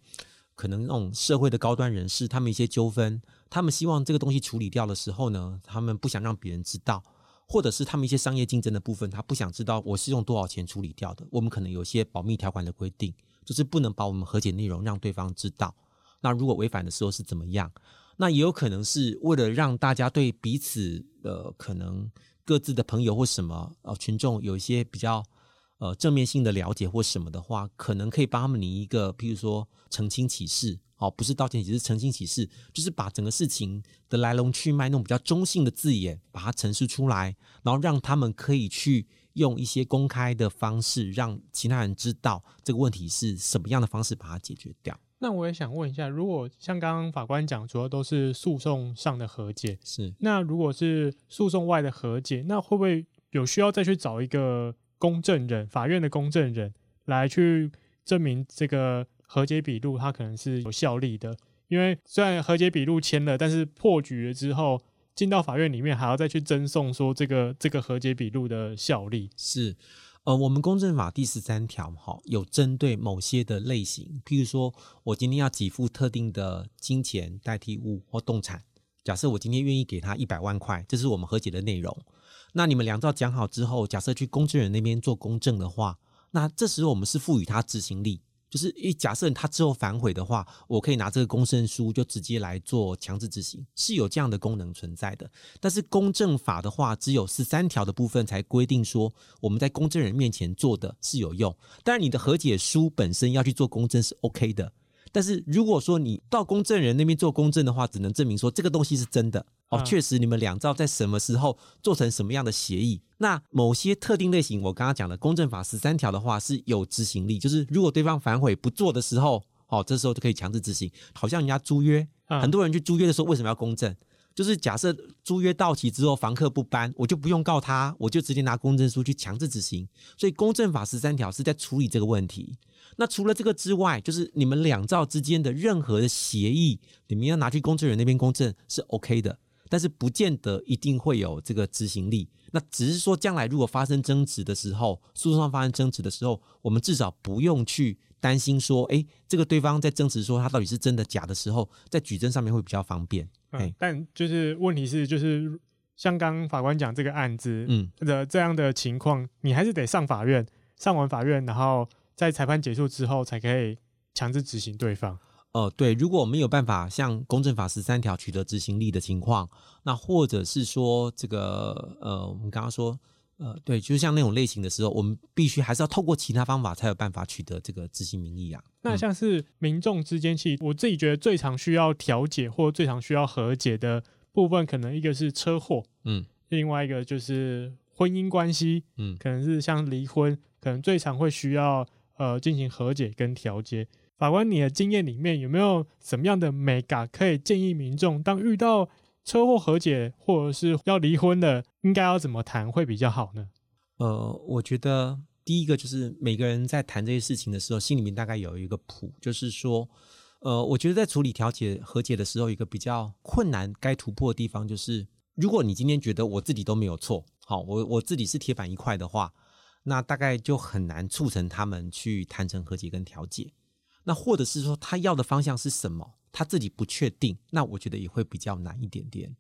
[0.53, 3.21] 可能那种社会的高端人士，他们一些纠纷。
[3.49, 7.03] 他们希望这个东西处理掉的时候呢，他们不想让别人知道，
[7.47, 11.25] 或者是他们一些商业竞争的部分，他不想知道我是用多少钱处理掉的。
[11.29, 15.73] 我们可能有些保密条款的规定，就是不能把我们和解内容让对方知道。
[16.25, 17.71] 那如果违反的时候是怎么样？
[18.17, 22.09] 那也有可能是为了让大家对彼此的可能
[22.43, 25.23] 各自的朋友或什么呃群众有一些比较
[25.77, 30.79] 呃正面性的了解或什么的话，可能可以帮他们拟一个，譬如说澄清启事。
[30.97, 44.97] 哦，不是道歉，只是澄清启事，就是把整个事情的来龙去脉，那种比较中性的字眼，把它陈述出来，然后让他们可以去用一些公开的方式，让其他人知道这个问题是什么样的方式把它解决掉。
[45.25, 56.71] 那我也想问一下，如果像刚刚法官讲，主要都是诉讼上的和解，是那如果是诉讼外的和解，那会不会有需要再去找一个公证人，法院的公证人
[57.05, 57.71] 来去
[58.05, 59.07] 证明这个？
[59.27, 61.35] 和解笔录它可能是有效力的，
[61.67, 64.79] 因为虽然和解笔录签了，但是破局了之后
[65.15, 69.75] 进到法院里面还要再去争讼，说这个这个和解笔录的效力是，
[70.25, 78.63] 呃，我们公证法第十三条哈有针对某些的类型，譬如说我今天要给付特定的金钱代替物或动产，
[79.03, 81.95] 假设我今天愿意给他一百万块，这是我们和解的内容。
[82.53, 85.99] 那你们两造讲好之后，假设去公证人那边做公证的话，
[86.31, 88.21] 那这时候我们是赋予他执行力。
[88.49, 95.29] 就是一假设他之后反悔的话，我可以拿这个公证书就直接来做强制执行，是有这样的功能存在的。
[95.59, 101.53] 但是公证法的话，只有十三条的部分才规定说，我们在公证人面前做的是有用。
[101.83, 104.71] 当然，你的和解书本身要去做公证是 OK 的。
[105.11, 113.01] 但是如果说你到公证人那边做公证的话，只能证明说这个东西是真的哦，确实你们两造在什么时候做成什么样的协议。
[113.17, 120.91] 那某些特定类型，我刚刚讲的公证法十三条的话是有执行力，就是如果对方反悔不做的时候，哦，这时候就可以强制执行。
[121.13, 123.95] 好像人家租约，很多人去租约的时候为什么要公证？
[124.35, 129.87] 就是假设租约到期之后房客不搬，我就不用告他，我就直接拿公证书去强制执行。
[130.17, 132.57] 所以公证法十三条是在处理这个问题。
[132.97, 142.29] 那除了这个之外，就是你们两造之间的任何的协议，你们要拿去公证人那边公证是 OK 的，但是不见得一定会有这个执行力。
[142.51, 153.27] 那只是说，将来如果发生争执的时候，诉讼上发生争执的时候，我们至少不用去担心说，哎，这个对方在争执说他到底是真的假的时候，在举证上面会比较方便。
[153.51, 155.59] 嗯，但就是问题是，就是
[155.95, 160.45] 像刚法官讲这个案子，嗯，的这样的情况，你还是得上法院，
[160.77, 161.87] 上完法院，然后。
[162.15, 163.77] 在裁判结束之后，才可以
[164.13, 165.19] 强制执行对方。
[165.55, 169.49] 呃，对，如果我们有办法像公正法十三条取得执行力的情况，
[169.83, 172.99] 那或者是说这个呃，我们刚刚说
[173.37, 178.61] 呃，对，就是像那种类型的时候，我们必须还是要透过其他方法才有办法取得这个执行名义啊。
[178.81, 191.87] 那像是民众之间，其实我自己觉得最常需要调解或最常需要和解的部分，可能一个是车祸，嗯，另外一个就是婚姻关系，嗯，可能是像离婚，可能最常会需要。
[192.17, 193.85] 呃，进行和解跟调解，
[194.17, 198.89] 法官，你的经验里面有没有什么样的眉角可以建议民众，当遇到
[199.23, 203.49] 车祸和解或者是要离婚的，应该要怎么谈会比较好呢？
[203.97, 209.89] 呃，我觉得第一个就是每个人在谈这些事情的时候，心里面大概有一个谱，就是说，
[210.39, 219.33] 呃，我觉得在处理调解和解的时候，一个比较困难该突破的地方，就是如果你今天觉得我自己都没有错，好，我我自己是铁板一块的话。
[219.87, 223.53] 那大概就很难促成他们去谈成和解跟调解，
[224.05, 229.35] 那或者是说他要的方向是什么，他自己不确定，那我觉得也会比较难一点点。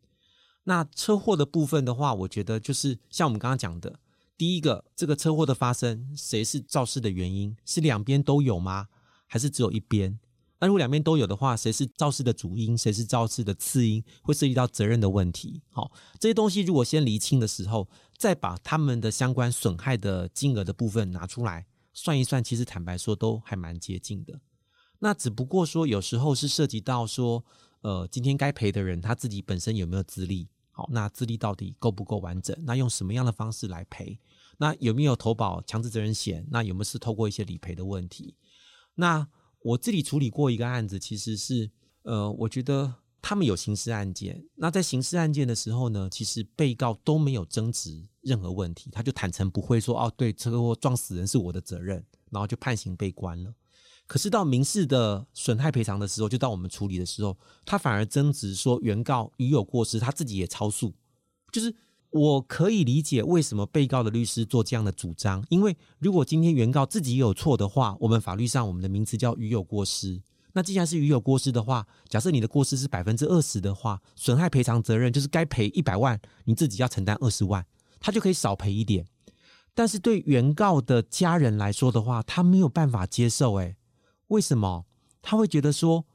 [0.65, 3.99] 那车祸的部分的话，我觉得就是像我们刚刚讲的，
[4.37, 7.55] 第一个，这个车祸的发生，谁是肇事的原因？
[7.63, 8.87] 是两边都有吗？
[9.27, 10.19] 还是只有一边？
[10.59, 12.77] 那如果两边都有的话，谁是肇事的主因？
[12.77, 14.03] 谁是肇事的次因？
[14.23, 15.61] 会涉及到责任的问题。
[15.69, 24.39] 好，这些东西如果先厘清的时候，再把他们的相关损害的金额的部分拿出来算一算，其实坦白说都还蛮接近的。
[25.05, 27.45] 那只不过说有时候是涉及到说，
[27.81, 30.47] 呃，今天该赔的人他自己本身有没有资历？
[30.71, 32.57] 好，那资历到底够不够完整？
[32.63, 34.17] 那用什么样的方式来赔？
[34.57, 36.43] 那有没有投保强制责任险？
[36.49, 38.33] 那有没有是透过一些理赔的问题？
[38.95, 39.27] 那
[39.61, 41.69] 我自己处理过一个案子，其实是，
[42.01, 44.43] 呃，我觉得他们有刑事案件。
[44.55, 53.53] 那在刑事案件的时候呢，其实被告都没有争执任何问题，他就坦诚不会说，哦，对，车祸撞死人是我的责任，然后就判刑被关了。
[54.07, 60.93] 可是到民事的损害赔偿的时候，就到我们处理的时候，他反而争执说，原告已有过失，他自己也超速，
[61.51, 61.75] 就是。
[62.11, 70.21] 我可以理解为什么被告的律师做这样的主张，因为如果今天原告自己有错的话，我们法律上我们的名词叫与有过失。
[70.53, 77.65] 那既然是与有过失的话，假设你的过失是百分之二十的话，损害赔偿责任就是该赔一百万，你自己要承担二十万，
[77.99, 79.05] 他就可以少赔一点。
[79.73, 83.55] 但是对原告的家人来说的话，他没有办法接受。
[83.55, 83.75] 诶，
[84.27, 84.85] 为什么？
[85.21, 86.05] 他会觉得说。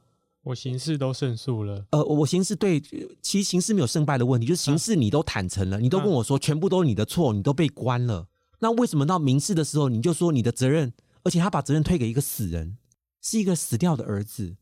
[0.43, 2.81] 我刑事都胜诉了，呃，我刑事对，
[3.21, 10.91] 其实刑事没有胜败的问题，就是刑事你都坦诚了，啊、你都跟我说全部都是你的错，你都被关了，那为什么到民事的时候你就说你的责任，
[11.23, 12.79] 而且他把责任推给一个死人，
[13.21, 14.55] 是一个死掉的儿子，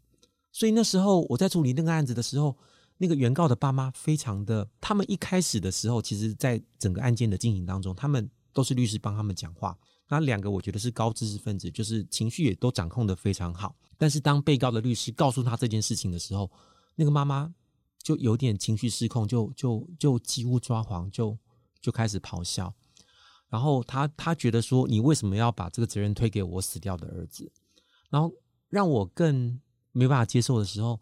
[0.52, 2.58] 所以那时候我在处理那个案子的时候，
[2.98, 9.78] 那个原告的爸妈非常的，他们一开始的时候，其实在整个案件的进行当中，他们都是律师帮他们讲话。
[10.10, 13.76] 那两个我觉得是高知识分子，就是情绪也都掌控的非常好。
[13.98, 16.50] 但是当被告的律师告诉他这件事情的时候，
[16.96, 17.54] 那个妈妈
[18.02, 21.38] 就有点情绪失控，就就就几乎抓狂，就
[21.80, 22.74] 就开始咆哮。
[23.50, 27.52] 然后他他觉得说，你为什么要把这个责任推给我死掉的儿子？
[28.10, 28.34] 然后
[28.70, 29.60] 让我更
[29.92, 31.00] 没办法接受的时候，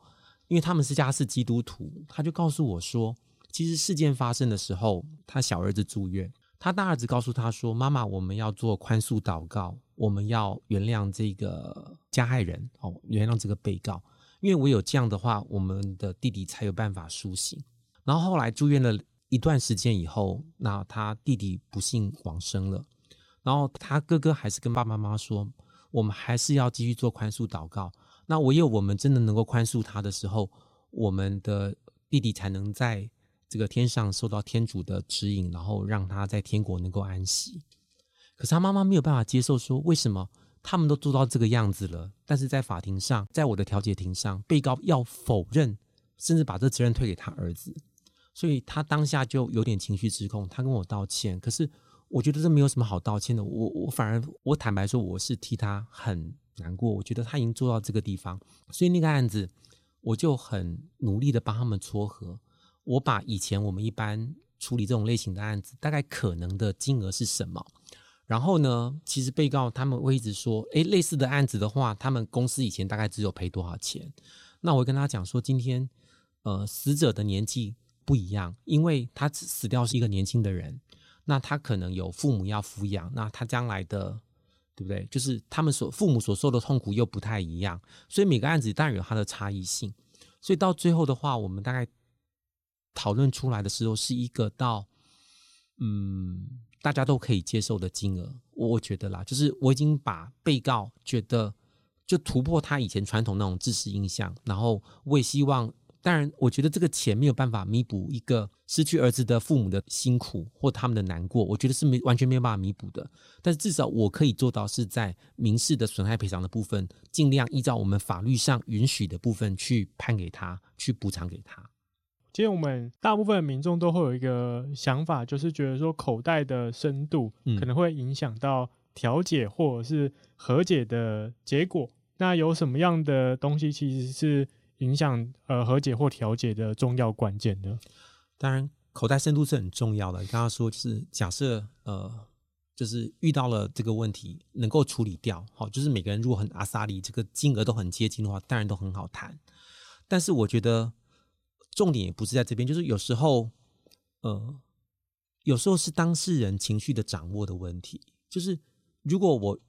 [0.48, 3.15] 因为他们是家是基督徒，他就告诉我说，
[3.52, 6.34] 其实事件发生的时候，他小儿子住院。
[6.60, 14.02] 他大儿子告诉他说：“妈妈，我们要做宽恕祷告，我们要原谅这个加害人哦，原谅这个被告，
[14.39, 17.63] 因为唯有这样的话，我们的弟弟才有办法苏醒。”
[18.04, 18.98] 然后后来住院了
[19.30, 22.84] 一段时间以后，那他弟弟不幸往生了。
[23.43, 25.48] 然后他哥哥还是跟爸爸妈妈说
[25.91, 27.91] ：“我们还是要继续做宽恕祷告。
[28.26, 30.50] 那唯有我们真的能够宽恕他的时候，
[30.89, 31.76] 我们的
[32.10, 33.08] 弟弟才能在。”
[33.50, 37.64] 这个天上受到天主的指引，然后让他在天国能够安息。
[38.36, 40.30] 可是他妈妈没有办法接受，说为什么
[40.62, 45.78] 他们都做到这个样子了，但是在法庭上，在我的调解庭上，被告要否认，
[46.18, 47.76] 甚至把这责任推给他儿子，
[48.34, 50.48] 所以他当下就有点情绪失控。
[50.48, 51.68] 他跟我道歉，可是
[52.10, 53.44] 我觉得这没有什么好道歉的。
[53.44, 56.92] 我我反而我坦白说，我是替他很难过。
[56.92, 58.40] 我觉得他已经做到这个地方，
[58.72, 59.50] 所以那个案子
[60.02, 62.40] 我就很努力的帮他们撮合。
[62.88, 67.63] 我把以前我们一般处理这种类型的案子，大概可能的金额是什么？
[68.26, 74.13] 然后呢，其实被告他们会一直说，诶，类似的案子的话，他们公司以前大概只有赔多少钱？
[74.62, 75.89] 那我会跟他讲说，今天
[76.43, 80.80] 呃，死者的年纪不一样，因为他死掉是一个年轻的人，
[81.26, 84.17] 那他可能有父母要抚养，那他将来的
[84.76, 85.06] 对不对？
[85.12, 89.93] 就是他们所父母所受的痛苦又不太一样，所以每个案子当然有它的差异性。
[90.39, 91.86] 所以到最后的话，我们大概。
[92.98, 94.88] 讨论出来的时候是一个到，
[95.78, 96.50] 嗯，
[96.82, 98.36] 大家都可以接受的金额。
[98.56, 101.54] 我觉得啦，就是我已经把被告觉得
[102.08, 113.08] 就突破他以前传统那种知识印象，然后我也希望，当然，我觉得这个钱没有办法弥补一个失去儿子的父母的辛苦或他们的难过，我觉得是没完全没有办法弥补的。
[113.44, 121.66] 但是至少我可以做到是在民事的损害赔偿的部分，尽量依照我们法律上允许的部分去判给他，去补偿给他。
[122.38, 131.89] 其实我们大部分民众都会有一个想法，就是觉得说口袋的深度可能会影响到调解或者是和解的结果。
[132.18, 134.47] 那有什么样的东西其实是
[134.78, 137.80] 影响呃和解或调解的重要关键呢？
[138.38, 140.22] 当然，口袋深度是很重要的。
[140.22, 142.28] 你刚刚说就是假设呃，
[142.76, 149.39] 就是遇到了这个问题能够处理掉，好，就是每个人如果很阿萨里，这个金额都很接近的话，当然都很好谈。
[150.07, 150.93] 但是我觉得。
[151.78, 153.51] 重点也不是在这边，就是有时候，
[154.21, 154.59] 呃，
[155.43, 158.01] 有时候是当事人情绪的掌握的问题。
[158.28, 158.57] 就是
[159.03, 159.59] 如果我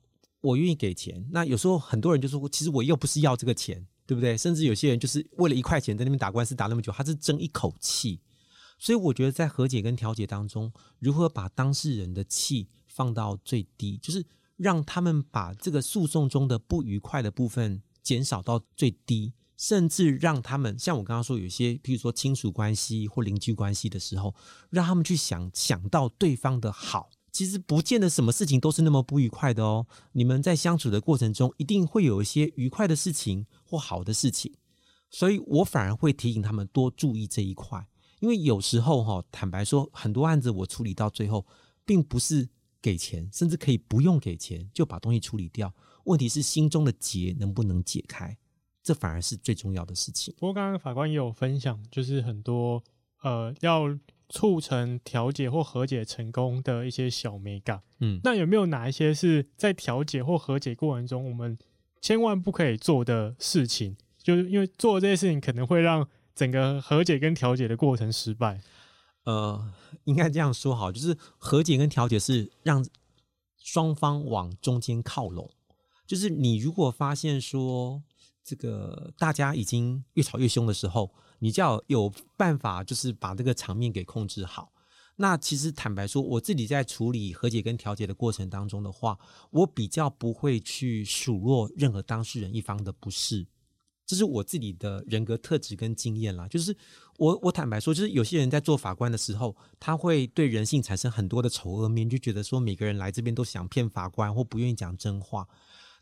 [0.40, 4.38] 我愿意给钱，那有时候很多人就说，其实我又不是要这个钱，对不对？
[4.38, 8.22] 甚至有些人就是为了一块钱在那边打官司打那么久，他是争一口气。
[8.78, 14.24] 所以我觉得在和解跟调解当中，如何把当事人的气放到最低，就是
[14.56, 24.34] 让他们把这个诉讼中的不愉快的部分减少到最低，甚至让他们像我刚刚说，有些譬如说亲属关系或邻居关系的时候，
[24.70, 27.11] 让他们去想想到对方的好。
[27.30, 29.86] 其实不见得什么事情都是那么不愉快的哦。
[30.12, 34.54] 你们在相处的过程中，一定会有一些愉快的事情或好的事情，
[35.11, 37.86] 所以我反而会提醒他们多注意这一块。
[38.20, 41.46] 因为有时候哈，坦白说，很多案子我处理到最后，
[41.84, 42.48] 并不是
[42.80, 45.72] 给钱，甚至可以不用给钱就把东西处理掉。
[46.04, 48.36] 问题是心中的结能不能解开，
[48.89, 50.34] 这反而是最重要的事情。
[50.39, 52.82] 不过刚刚法官也有分享，就是很多
[53.22, 53.99] 呃要。
[54.30, 61.57] 促成调解或和解成功的一些小美感，嗯，那有没有哪一些是在调解或和解过程中，我们
[62.03, 63.97] 千万不可以做的事情？
[64.22, 68.61] 就是因为做这些事情，可能会让整个和解跟调解的过程失败。
[69.24, 69.72] 呃，
[70.05, 72.86] 应该这样说好，就是和解跟调解是让
[73.57, 75.51] 双方往中间靠拢。
[76.07, 78.03] 就是你如果发现说，
[78.49, 81.11] 这个大家已经越吵越凶的时候。
[81.40, 84.72] 你就要有办法，就是把这个场面给控制好。
[85.14, 89.16] 那其实坦白说，我自己在处理和解跟调解的过程当中的话，
[89.53, 93.46] 我比较不会去数落任何当事人一方的不是，
[94.05, 96.49] 这是我自己的人格特质跟经验啦。
[96.49, 96.76] 就是
[97.18, 105.46] 我我坦白说，就是有些人在做法官的时候，他会对人性产生很多的丑恶面，就觉得说每个人来这边都想骗法官或不愿意讲真话。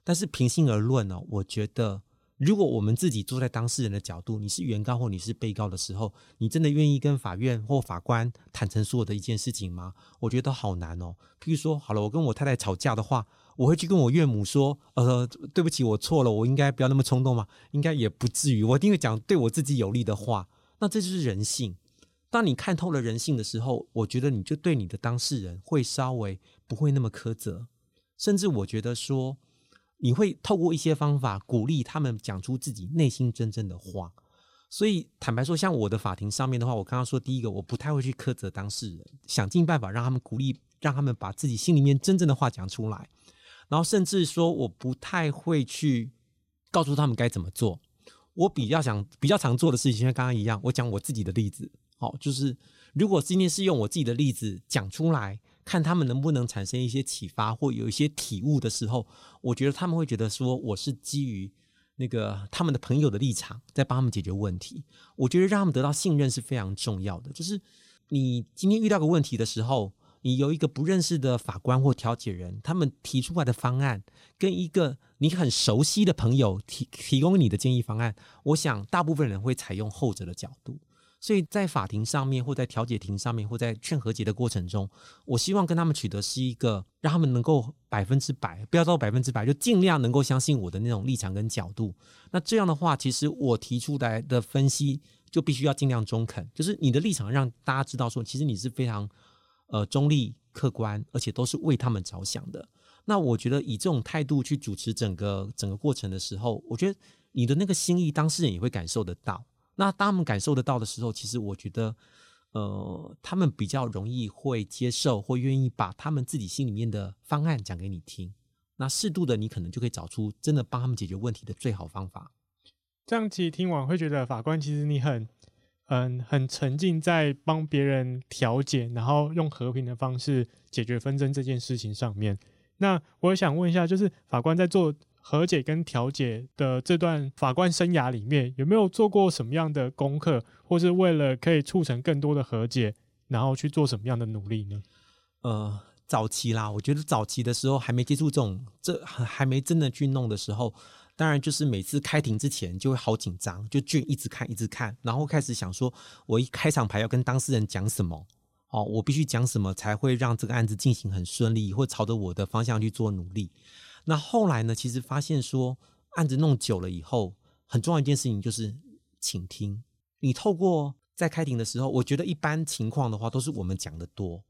[0.02, 2.00] 但是平心而论呢，我觉得。
[2.38, 9.94] 如果我们自己坐在当事人的角度，你是原告或你是被告的时候，你真的愿意跟法院或法官坦诚所有的一件事情吗？
[10.20, 11.16] 我觉得好难哦。
[11.40, 13.26] 譬如说，好了，我跟我太太吵架的话，
[13.56, 20.48] 我会去跟我岳母说：“呃，对不起，我错了，我应该不要那么冲动吗？”应该也不至于，我一定会讲对我自己有利的话。
[20.80, 21.76] 那这就是人性。
[22.28, 27.68] 当你看透了人性的时候，我觉得你就对你的当事人会稍微不会那么苛责，
[28.18, 29.38] 甚至我觉得说。
[29.98, 34.12] 你会透过一些方法鼓励他们讲出自己内心真正的话，
[34.68, 43.08] 所以坦白说，像我的法庭上面的话，我刚刚说第一个，我不太会去苛责当事人，想尽办法让他们鼓励，让他们把自己心里面真正的话讲出来，
[43.68, 46.10] 然后甚至说我不太会去
[46.70, 47.80] 告诉他们该怎么做，
[48.34, 52.56] 我比较想比较常做的事情，像刚刚一样，我讲我自己的例子，好，就是
[52.92, 55.40] 如果今天是用我自己的例子讲出来。
[55.66, 59.06] 看他们能不能产生一些启发或有一些体悟的时候，
[59.42, 61.52] 我觉得他们会觉得说我是基于
[61.96, 64.84] 那个他们的朋友的立场在帮他们解决问题。
[65.16, 67.32] 我觉得让他们得到信任是非常重要的。
[67.32, 67.60] 就是
[68.10, 69.92] 你今天遇到个问题的时候，
[70.22, 74.04] 你有一个不认识的法官或调解人，他们提出来的方案
[74.38, 78.14] 跟一个你很熟悉的朋友提提供你的建议方案，
[78.44, 80.78] 我想大部分人会采用后者的角度。
[81.26, 84.88] 所以在法庭上面，或在调解庭上面，或在劝和解的过程中，
[85.24, 91.92] 我希望跟他们取得是一个让他们能够百分之百，不要到百分之百，就尽量能够相信我的那种立场跟角度。
[92.30, 99.10] 那这样的话，其实我提出来的分析就必须要尽量中肯，就是你的立场让大家知道说，其实你是非常
[99.66, 102.68] 呃中立、客观，而且都是为他们着想的。
[103.06, 106.96] 那我觉得以这种态度去主持整个整个过程的时候，我觉得
[107.32, 109.44] 你的那个心意，当事人也会感受得到。
[109.76, 111.94] 那当他们感受得到的时候，其实我觉得，
[112.52, 118.34] 呃，他们比较容易会接受或愿意把他们自己心里面的方案讲给你听。
[118.76, 122.32] 那适度的，你可能就可以找出真的帮他们解决问题的最好方法。
[123.06, 125.28] 这样其实听完会觉得，法官其实你很，
[125.86, 132.38] 嗯，很沉浸在帮别人调解，然后用和平的方式解决纷争这件事情上面。
[132.78, 134.94] 那我也想问一下，就是法官在做。
[135.28, 142.94] 和解跟调解的这段法官生涯里面，有没有做过什么样的功课，或是为了可以促成更多的和解，
[143.26, 144.80] 然后去做什么样的努力呢？
[145.40, 150.72] 呃，早期啦，我觉得早期的时候还没接触这种，这还没真的去弄的时候，
[151.16, 155.92] 当然就是每次开庭之前就会好紧张，就卷一直看一直看，然后开始想说，
[156.26, 158.24] 我一开场牌要跟当事人讲什么，
[158.68, 163.50] 哦，我必须讲什么才会让这个案子进行很顺利，或朝着我的方向去做努力。
[164.08, 164.72] 那后来呢？
[164.72, 165.76] 其实发现说，
[166.12, 167.34] 案子弄久了以后，
[167.66, 168.76] 很重要一件事情就是
[169.20, 169.82] 倾听。
[170.20, 174.44] 你透过在开庭的时候，我觉得一般情况的话，都是我们讲的多。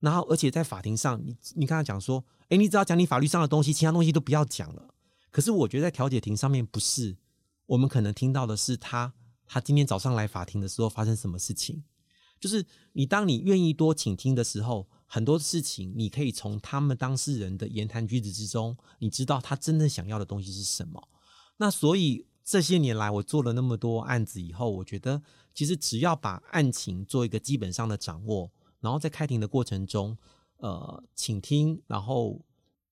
[0.00, 4.94] 然后，而且在法庭上，你你刚才讲说，哎，你只要讲你法律上的东西，其他东西都不要讲了。
[5.30, 7.16] 可是我觉得在调解庭上面不是，
[7.64, 9.14] 我们可能听到的是他
[9.46, 11.82] 他今天早上来法庭的时候发生什么事情。
[12.38, 14.86] 就是你当你愿意多倾听的时候。
[15.12, 21.08] 很多事情，你可以从他们当事人的言谈举止之中，你知道他真正想要的东西是什么。
[21.56, 25.20] 那所以这些年来我做了那么多案子以后，我觉得
[25.52, 30.16] 其实只要把案情做一个基本上的掌握，然后在开庭的过程中，
[30.58, 32.40] 呃，倾听，然后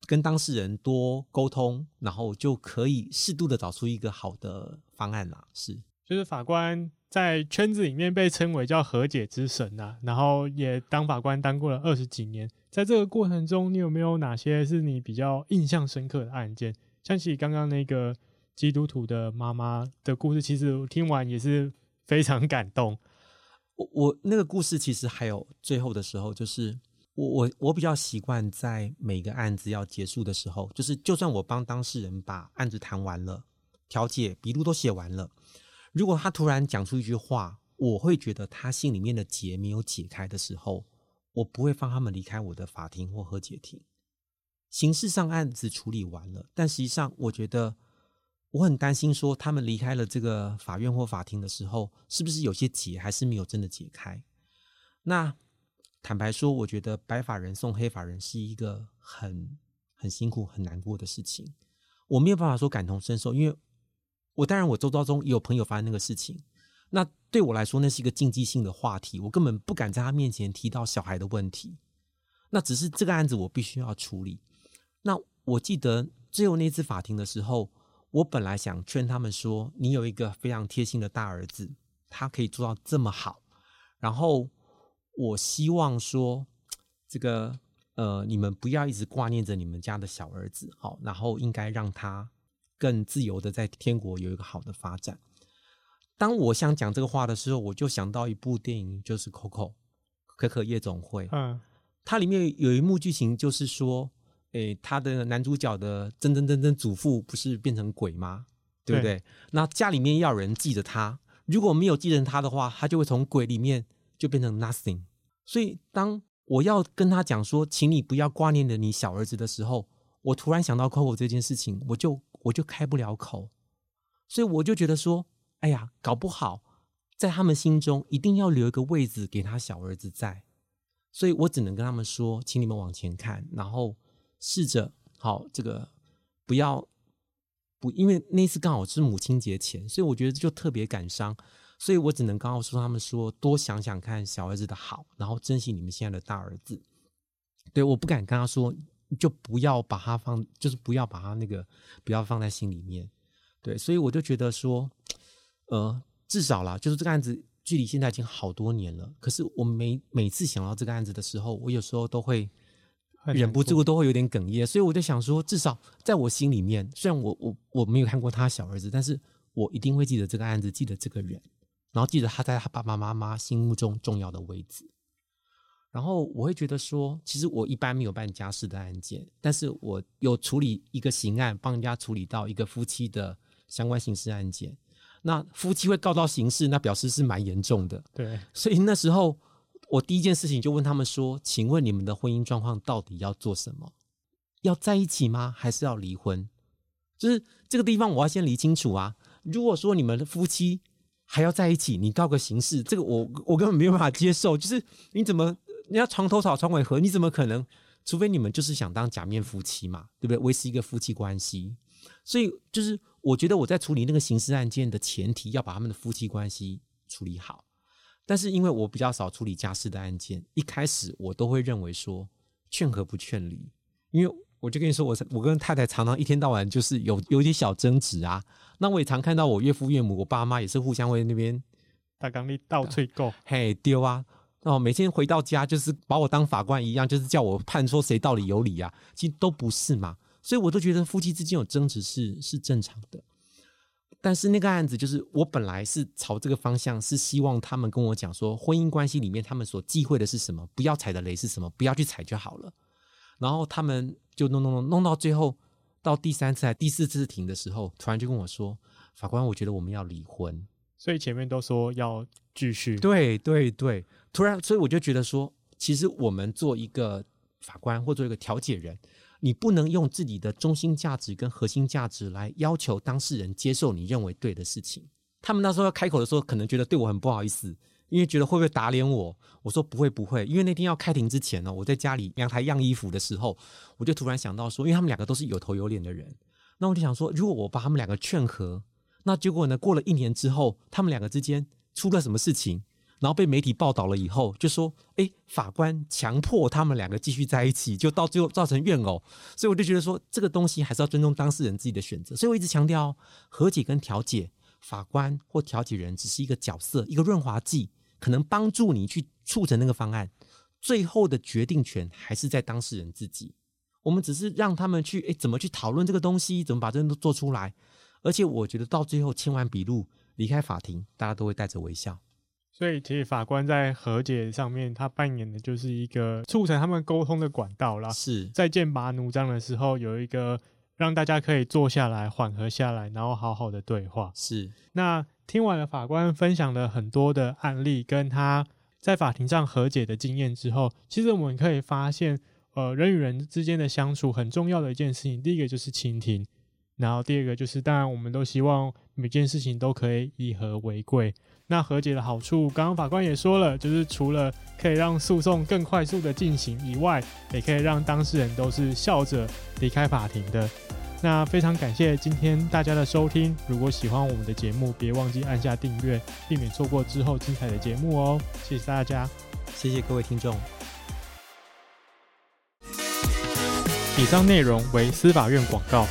[0.04, 5.46] 跟当事人多沟通，然后就可以适度的找出一个好的方案啦。
[5.54, 16.74] 是，就是法官在圈子里面被称为叫和解之神呐、啊，然后也当法官当过了二十几年，在这个过程中，你有没有哪些是你比较印象深刻的案件？
[17.02, 18.14] 像起刚刚那个
[18.54, 21.72] 基督徒的妈妈的故事，其实听完也是
[22.06, 22.98] 非常感动。
[23.76, 26.78] 我我那个故事其实还有最后的时候，就是
[27.14, 33.44] 我我我比较习惯在每个案子要结束的时候，就是就算我帮当事人把案子谈完了，
[33.88, 35.30] 调解笔录都写完了，
[35.98, 40.86] 如果他突然讲出一句话，我会觉得他心里面的结没有解开的时候，
[41.32, 43.82] 我不会放他们离开我的法庭或和解庭。
[44.70, 47.74] 形式上案子处理完了，但实际上我觉得
[48.52, 54.22] 我很担心，说他们离开了这个法院或法庭的时候，是不是有些结还是没有真的解开？
[55.02, 55.34] 那
[56.00, 59.58] 坦白说，我觉得白发人送黑发人是一个很
[59.94, 61.54] 很辛苦、很难过的事情。
[62.06, 63.56] 我没有办法说感同身受，因为
[64.38, 66.40] 我当然我周遭中也有朋友发生那个事情，
[66.90, 71.76] 那对我来说那是一个禁忌性的话题，我根本不敢在他面前提到小孩的问题。
[72.50, 74.38] 那只是这个案子我必须要处理。
[75.02, 77.68] 那我记得最后那次法庭的时候，
[78.12, 81.68] 我本来想劝他们说：“你有一个非常贴心的大儿子，
[82.08, 83.42] 他可以做到这么好。”
[83.98, 84.48] 然后
[85.16, 86.46] 我希望说，
[87.08, 87.58] 这个
[87.96, 92.30] 呃，你们不要一直挂念着你们家的小儿子，好，然后应该让他
[92.78, 95.18] 更自由的在天国有一个好的发展。
[96.16, 99.70] 当我想讲这个话的时候，我就想到一部电影，就是《Coco》
[100.36, 101.28] 可可夜总会。
[101.32, 101.60] 嗯，
[102.04, 104.10] 它里面有一幕剧情，就是说。
[104.52, 108.46] 诶，他的男主角的曾曾曾曾祖父不是变成鬼吗？
[108.82, 109.18] 对不对？
[109.18, 109.24] 对。
[109.50, 113.84] 那家里面要有人记着他，如果没有记着他的话，他就会从鬼里面
[114.16, 115.02] 就变成 nothing。
[115.44, 119.86] 所以，当我要跟他讲说，请你不要挂念着你小儿子的时候，
[120.22, 123.50] 我突然想到 Coco 这件事情，我就我就开不了口。
[124.26, 125.26] 所以我就觉得说，
[125.60, 126.62] 哎呀，搞不好
[127.16, 130.44] 在他们心中一定要留一个位置给他小儿子在。
[131.10, 133.96] 所以我只能跟他们说，请你们往前看，然后。
[134.40, 135.90] 试着好，这个
[136.46, 136.86] 不要
[137.80, 141.36] 不，因为那次刚好是母亲节前，所以我觉得就特别感伤，
[141.76, 146.80] 所以我只能告诉他们说，多想想看小儿子的好，然后珍惜你们现在的大儿子。
[147.72, 148.72] 对，我不敢跟他说，
[149.18, 151.66] 就不要把它放，就是不要把它那个
[152.04, 153.08] 不要放在心里面。
[153.62, 154.90] 对，所以我就觉得说，
[155.66, 162.48] 呃，至少啦，就是这个案子距离现在已经好多年了，可是我每每次想到这个案子的时候，我有时候都会。
[163.34, 169.20] 忍不住都会有点哽咽，所以我就想说，至少在我心里面，虽然我我我没有看过他小儿子，但是
[169.52, 171.32] 我一定会记得这个案子，记得这个人，
[171.92, 174.88] 然后记得他在他爸爸妈妈心目中重要的位置。
[175.98, 183.36] 然后我会觉得说，其实我一般没有办家事的案件，但是我有处理一个刑案，帮人家处理到一个夫妻的
[183.66, 184.76] 相关刑事案件。
[185.22, 188.04] 那夫妻会告到刑事，那表示是蛮严重的。
[188.14, 189.36] 对，所以那时候。
[189.90, 193.90] 我第一件事情就问他们说：“请问你们的婚姻状况到底要做什么？
[194.60, 195.54] 要在一起吗？
[195.56, 196.46] 还是要离婚？
[197.16, 199.16] 就是这个地方我要先理清楚啊！
[199.42, 200.82] 如果说你们的夫妻
[201.24, 204.58] 还要在一起，你告个刑事，这个我我根本没有办法接受。
[204.58, 205.56] 就是你怎么
[205.90, 207.66] 人家床头吵床尾和，你怎么可能？
[208.04, 210.38] 除非你们就是想当假面夫妻嘛，对不对？
[210.38, 211.76] 维持一个夫妻关系。
[212.24, 217.64] 所以就是我觉得我在处理那个刑事案件的前提，要把他们的夫妻关系处理好。”
[218.24, 222.28] 但是因为我比较少处理家事的案件，一开始我都会认为说
[222.70, 223.70] 劝和不劝离，
[224.10, 228.42] 因为我就跟你说，我我跟太太常常一天到晚就是有有点小争执啊。
[228.78, 231.62] 那我也常看到我岳父岳母、我爸妈也是互相为那边
[232.18, 234.24] 大刚力倒吹够，嘿丢啊！
[234.62, 240.16] 哦，每天回到家就是把我当法官一样，就是叫我判说谁道理有理啊，其实都不是嘛。
[240.42, 243.22] 所以我都觉得夫妻之间有争执是是正常的。
[244.20, 252.72] 但是那个案子就是我本来是朝这个方向，是希望他们跟我讲说，婚姻关系里面他们所忌讳的是什么，不要踩的雷是什么，不要去踩就好了。
[253.38, 255.56] 然后他们就弄弄弄弄到最后，
[256.02, 258.76] 到第三次还第四次庭的时候，突然就跟我说
[259.14, 260.66] ：“法官，我觉得我们要离婚。”
[260.98, 262.96] 所以前面都说要继续。
[262.98, 267.24] 对对对，突然，所以我就觉得说，其实我们做一个
[267.60, 268.98] 法官或做一个调解人。
[269.40, 275.08] 你不能用自己的中心价值跟核心价值来要求当事人接受你认为对的事情。
[275.40, 277.76] 他们那时候要开口的时候，可能觉得对我很不好意思，
[278.08, 279.36] 因为觉得会不会打脸我。
[279.62, 283.56] 我说不会不会，因为那天要开庭之前呢，我在家里阳台晾衣服的时候，
[283.96, 286.34] 我就突然想到说，因为他们两个都是有头有脸的人，
[286.78, 288.82] 那我就想说，如果我把他们两个劝和，
[289.22, 289.78] 那结果呢？
[289.78, 291.64] 过了一年之后，他们两个之间
[291.94, 292.82] 出了什么事情？
[293.20, 299.22] 然后被媒体报道了以后，就说：“哎，法官强迫他们两个继续在一起，就到最后造成怨偶。”
[299.56, 302.36] 所以我就觉得说，这个东西还是要尊重当事人自己的选择。
[302.36, 303.16] 所以我一直强调，
[303.48, 304.50] 和解跟调解，
[304.80, 307.90] 法官或调解人只是一个角色，一个润滑剂，
[308.20, 310.30] 可能帮助你去促成那个方案。
[310.80, 313.54] 最后的决定权还是在当事人自己。
[314.04, 317.74] 我们只是让他们去，哎，怎么去讨论这个东西，怎么把这都做出来。
[318.22, 320.06] 而且我觉得到最后签完笔录
[320.36, 322.20] 离开法庭，大家都会带着微笑。
[322.78, 328.08] 所以，其实法官在和解上面，他扮演的就是一个促成他们沟通的管道啦。
[328.10, 330.60] 是在剑拔弩张的时候，有一个
[330.96, 334.30] 让大家可以坐下来缓和下来，然后好好的对话。
[334.32, 334.70] 是。
[334.92, 338.64] 那听完了法官分享了很多的案例，跟他
[339.00, 342.38] 在法庭上和解的经验之后，其实我们可以发现，
[342.74, 346.46] 呃，人与人之间的相处很重要的一件事情，第一个就是倾听，
[346.94, 351.34] 然后第二个就是，当然我们都希望每件事情都可以以和为贵。
[351.70, 354.50] 那和解的好处，刚刚法官也说了，就是除了
[354.80, 359.46] 可以让诉讼更快速的进行以外，也可以让当事人都是笑着
[359.78, 360.66] 离开法庭的。
[361.20, 368.40] 那非常感谢今天大家的收听，如果喜欢我们的节目，别忘记按下订阅，避免错过之后精彩的节目哦。
[368.66, 369.28] 谢谢大家，
[369.76, 370.56] 谢谢各位听众。
[374.16, 376.06] 以上内容为司法院广告。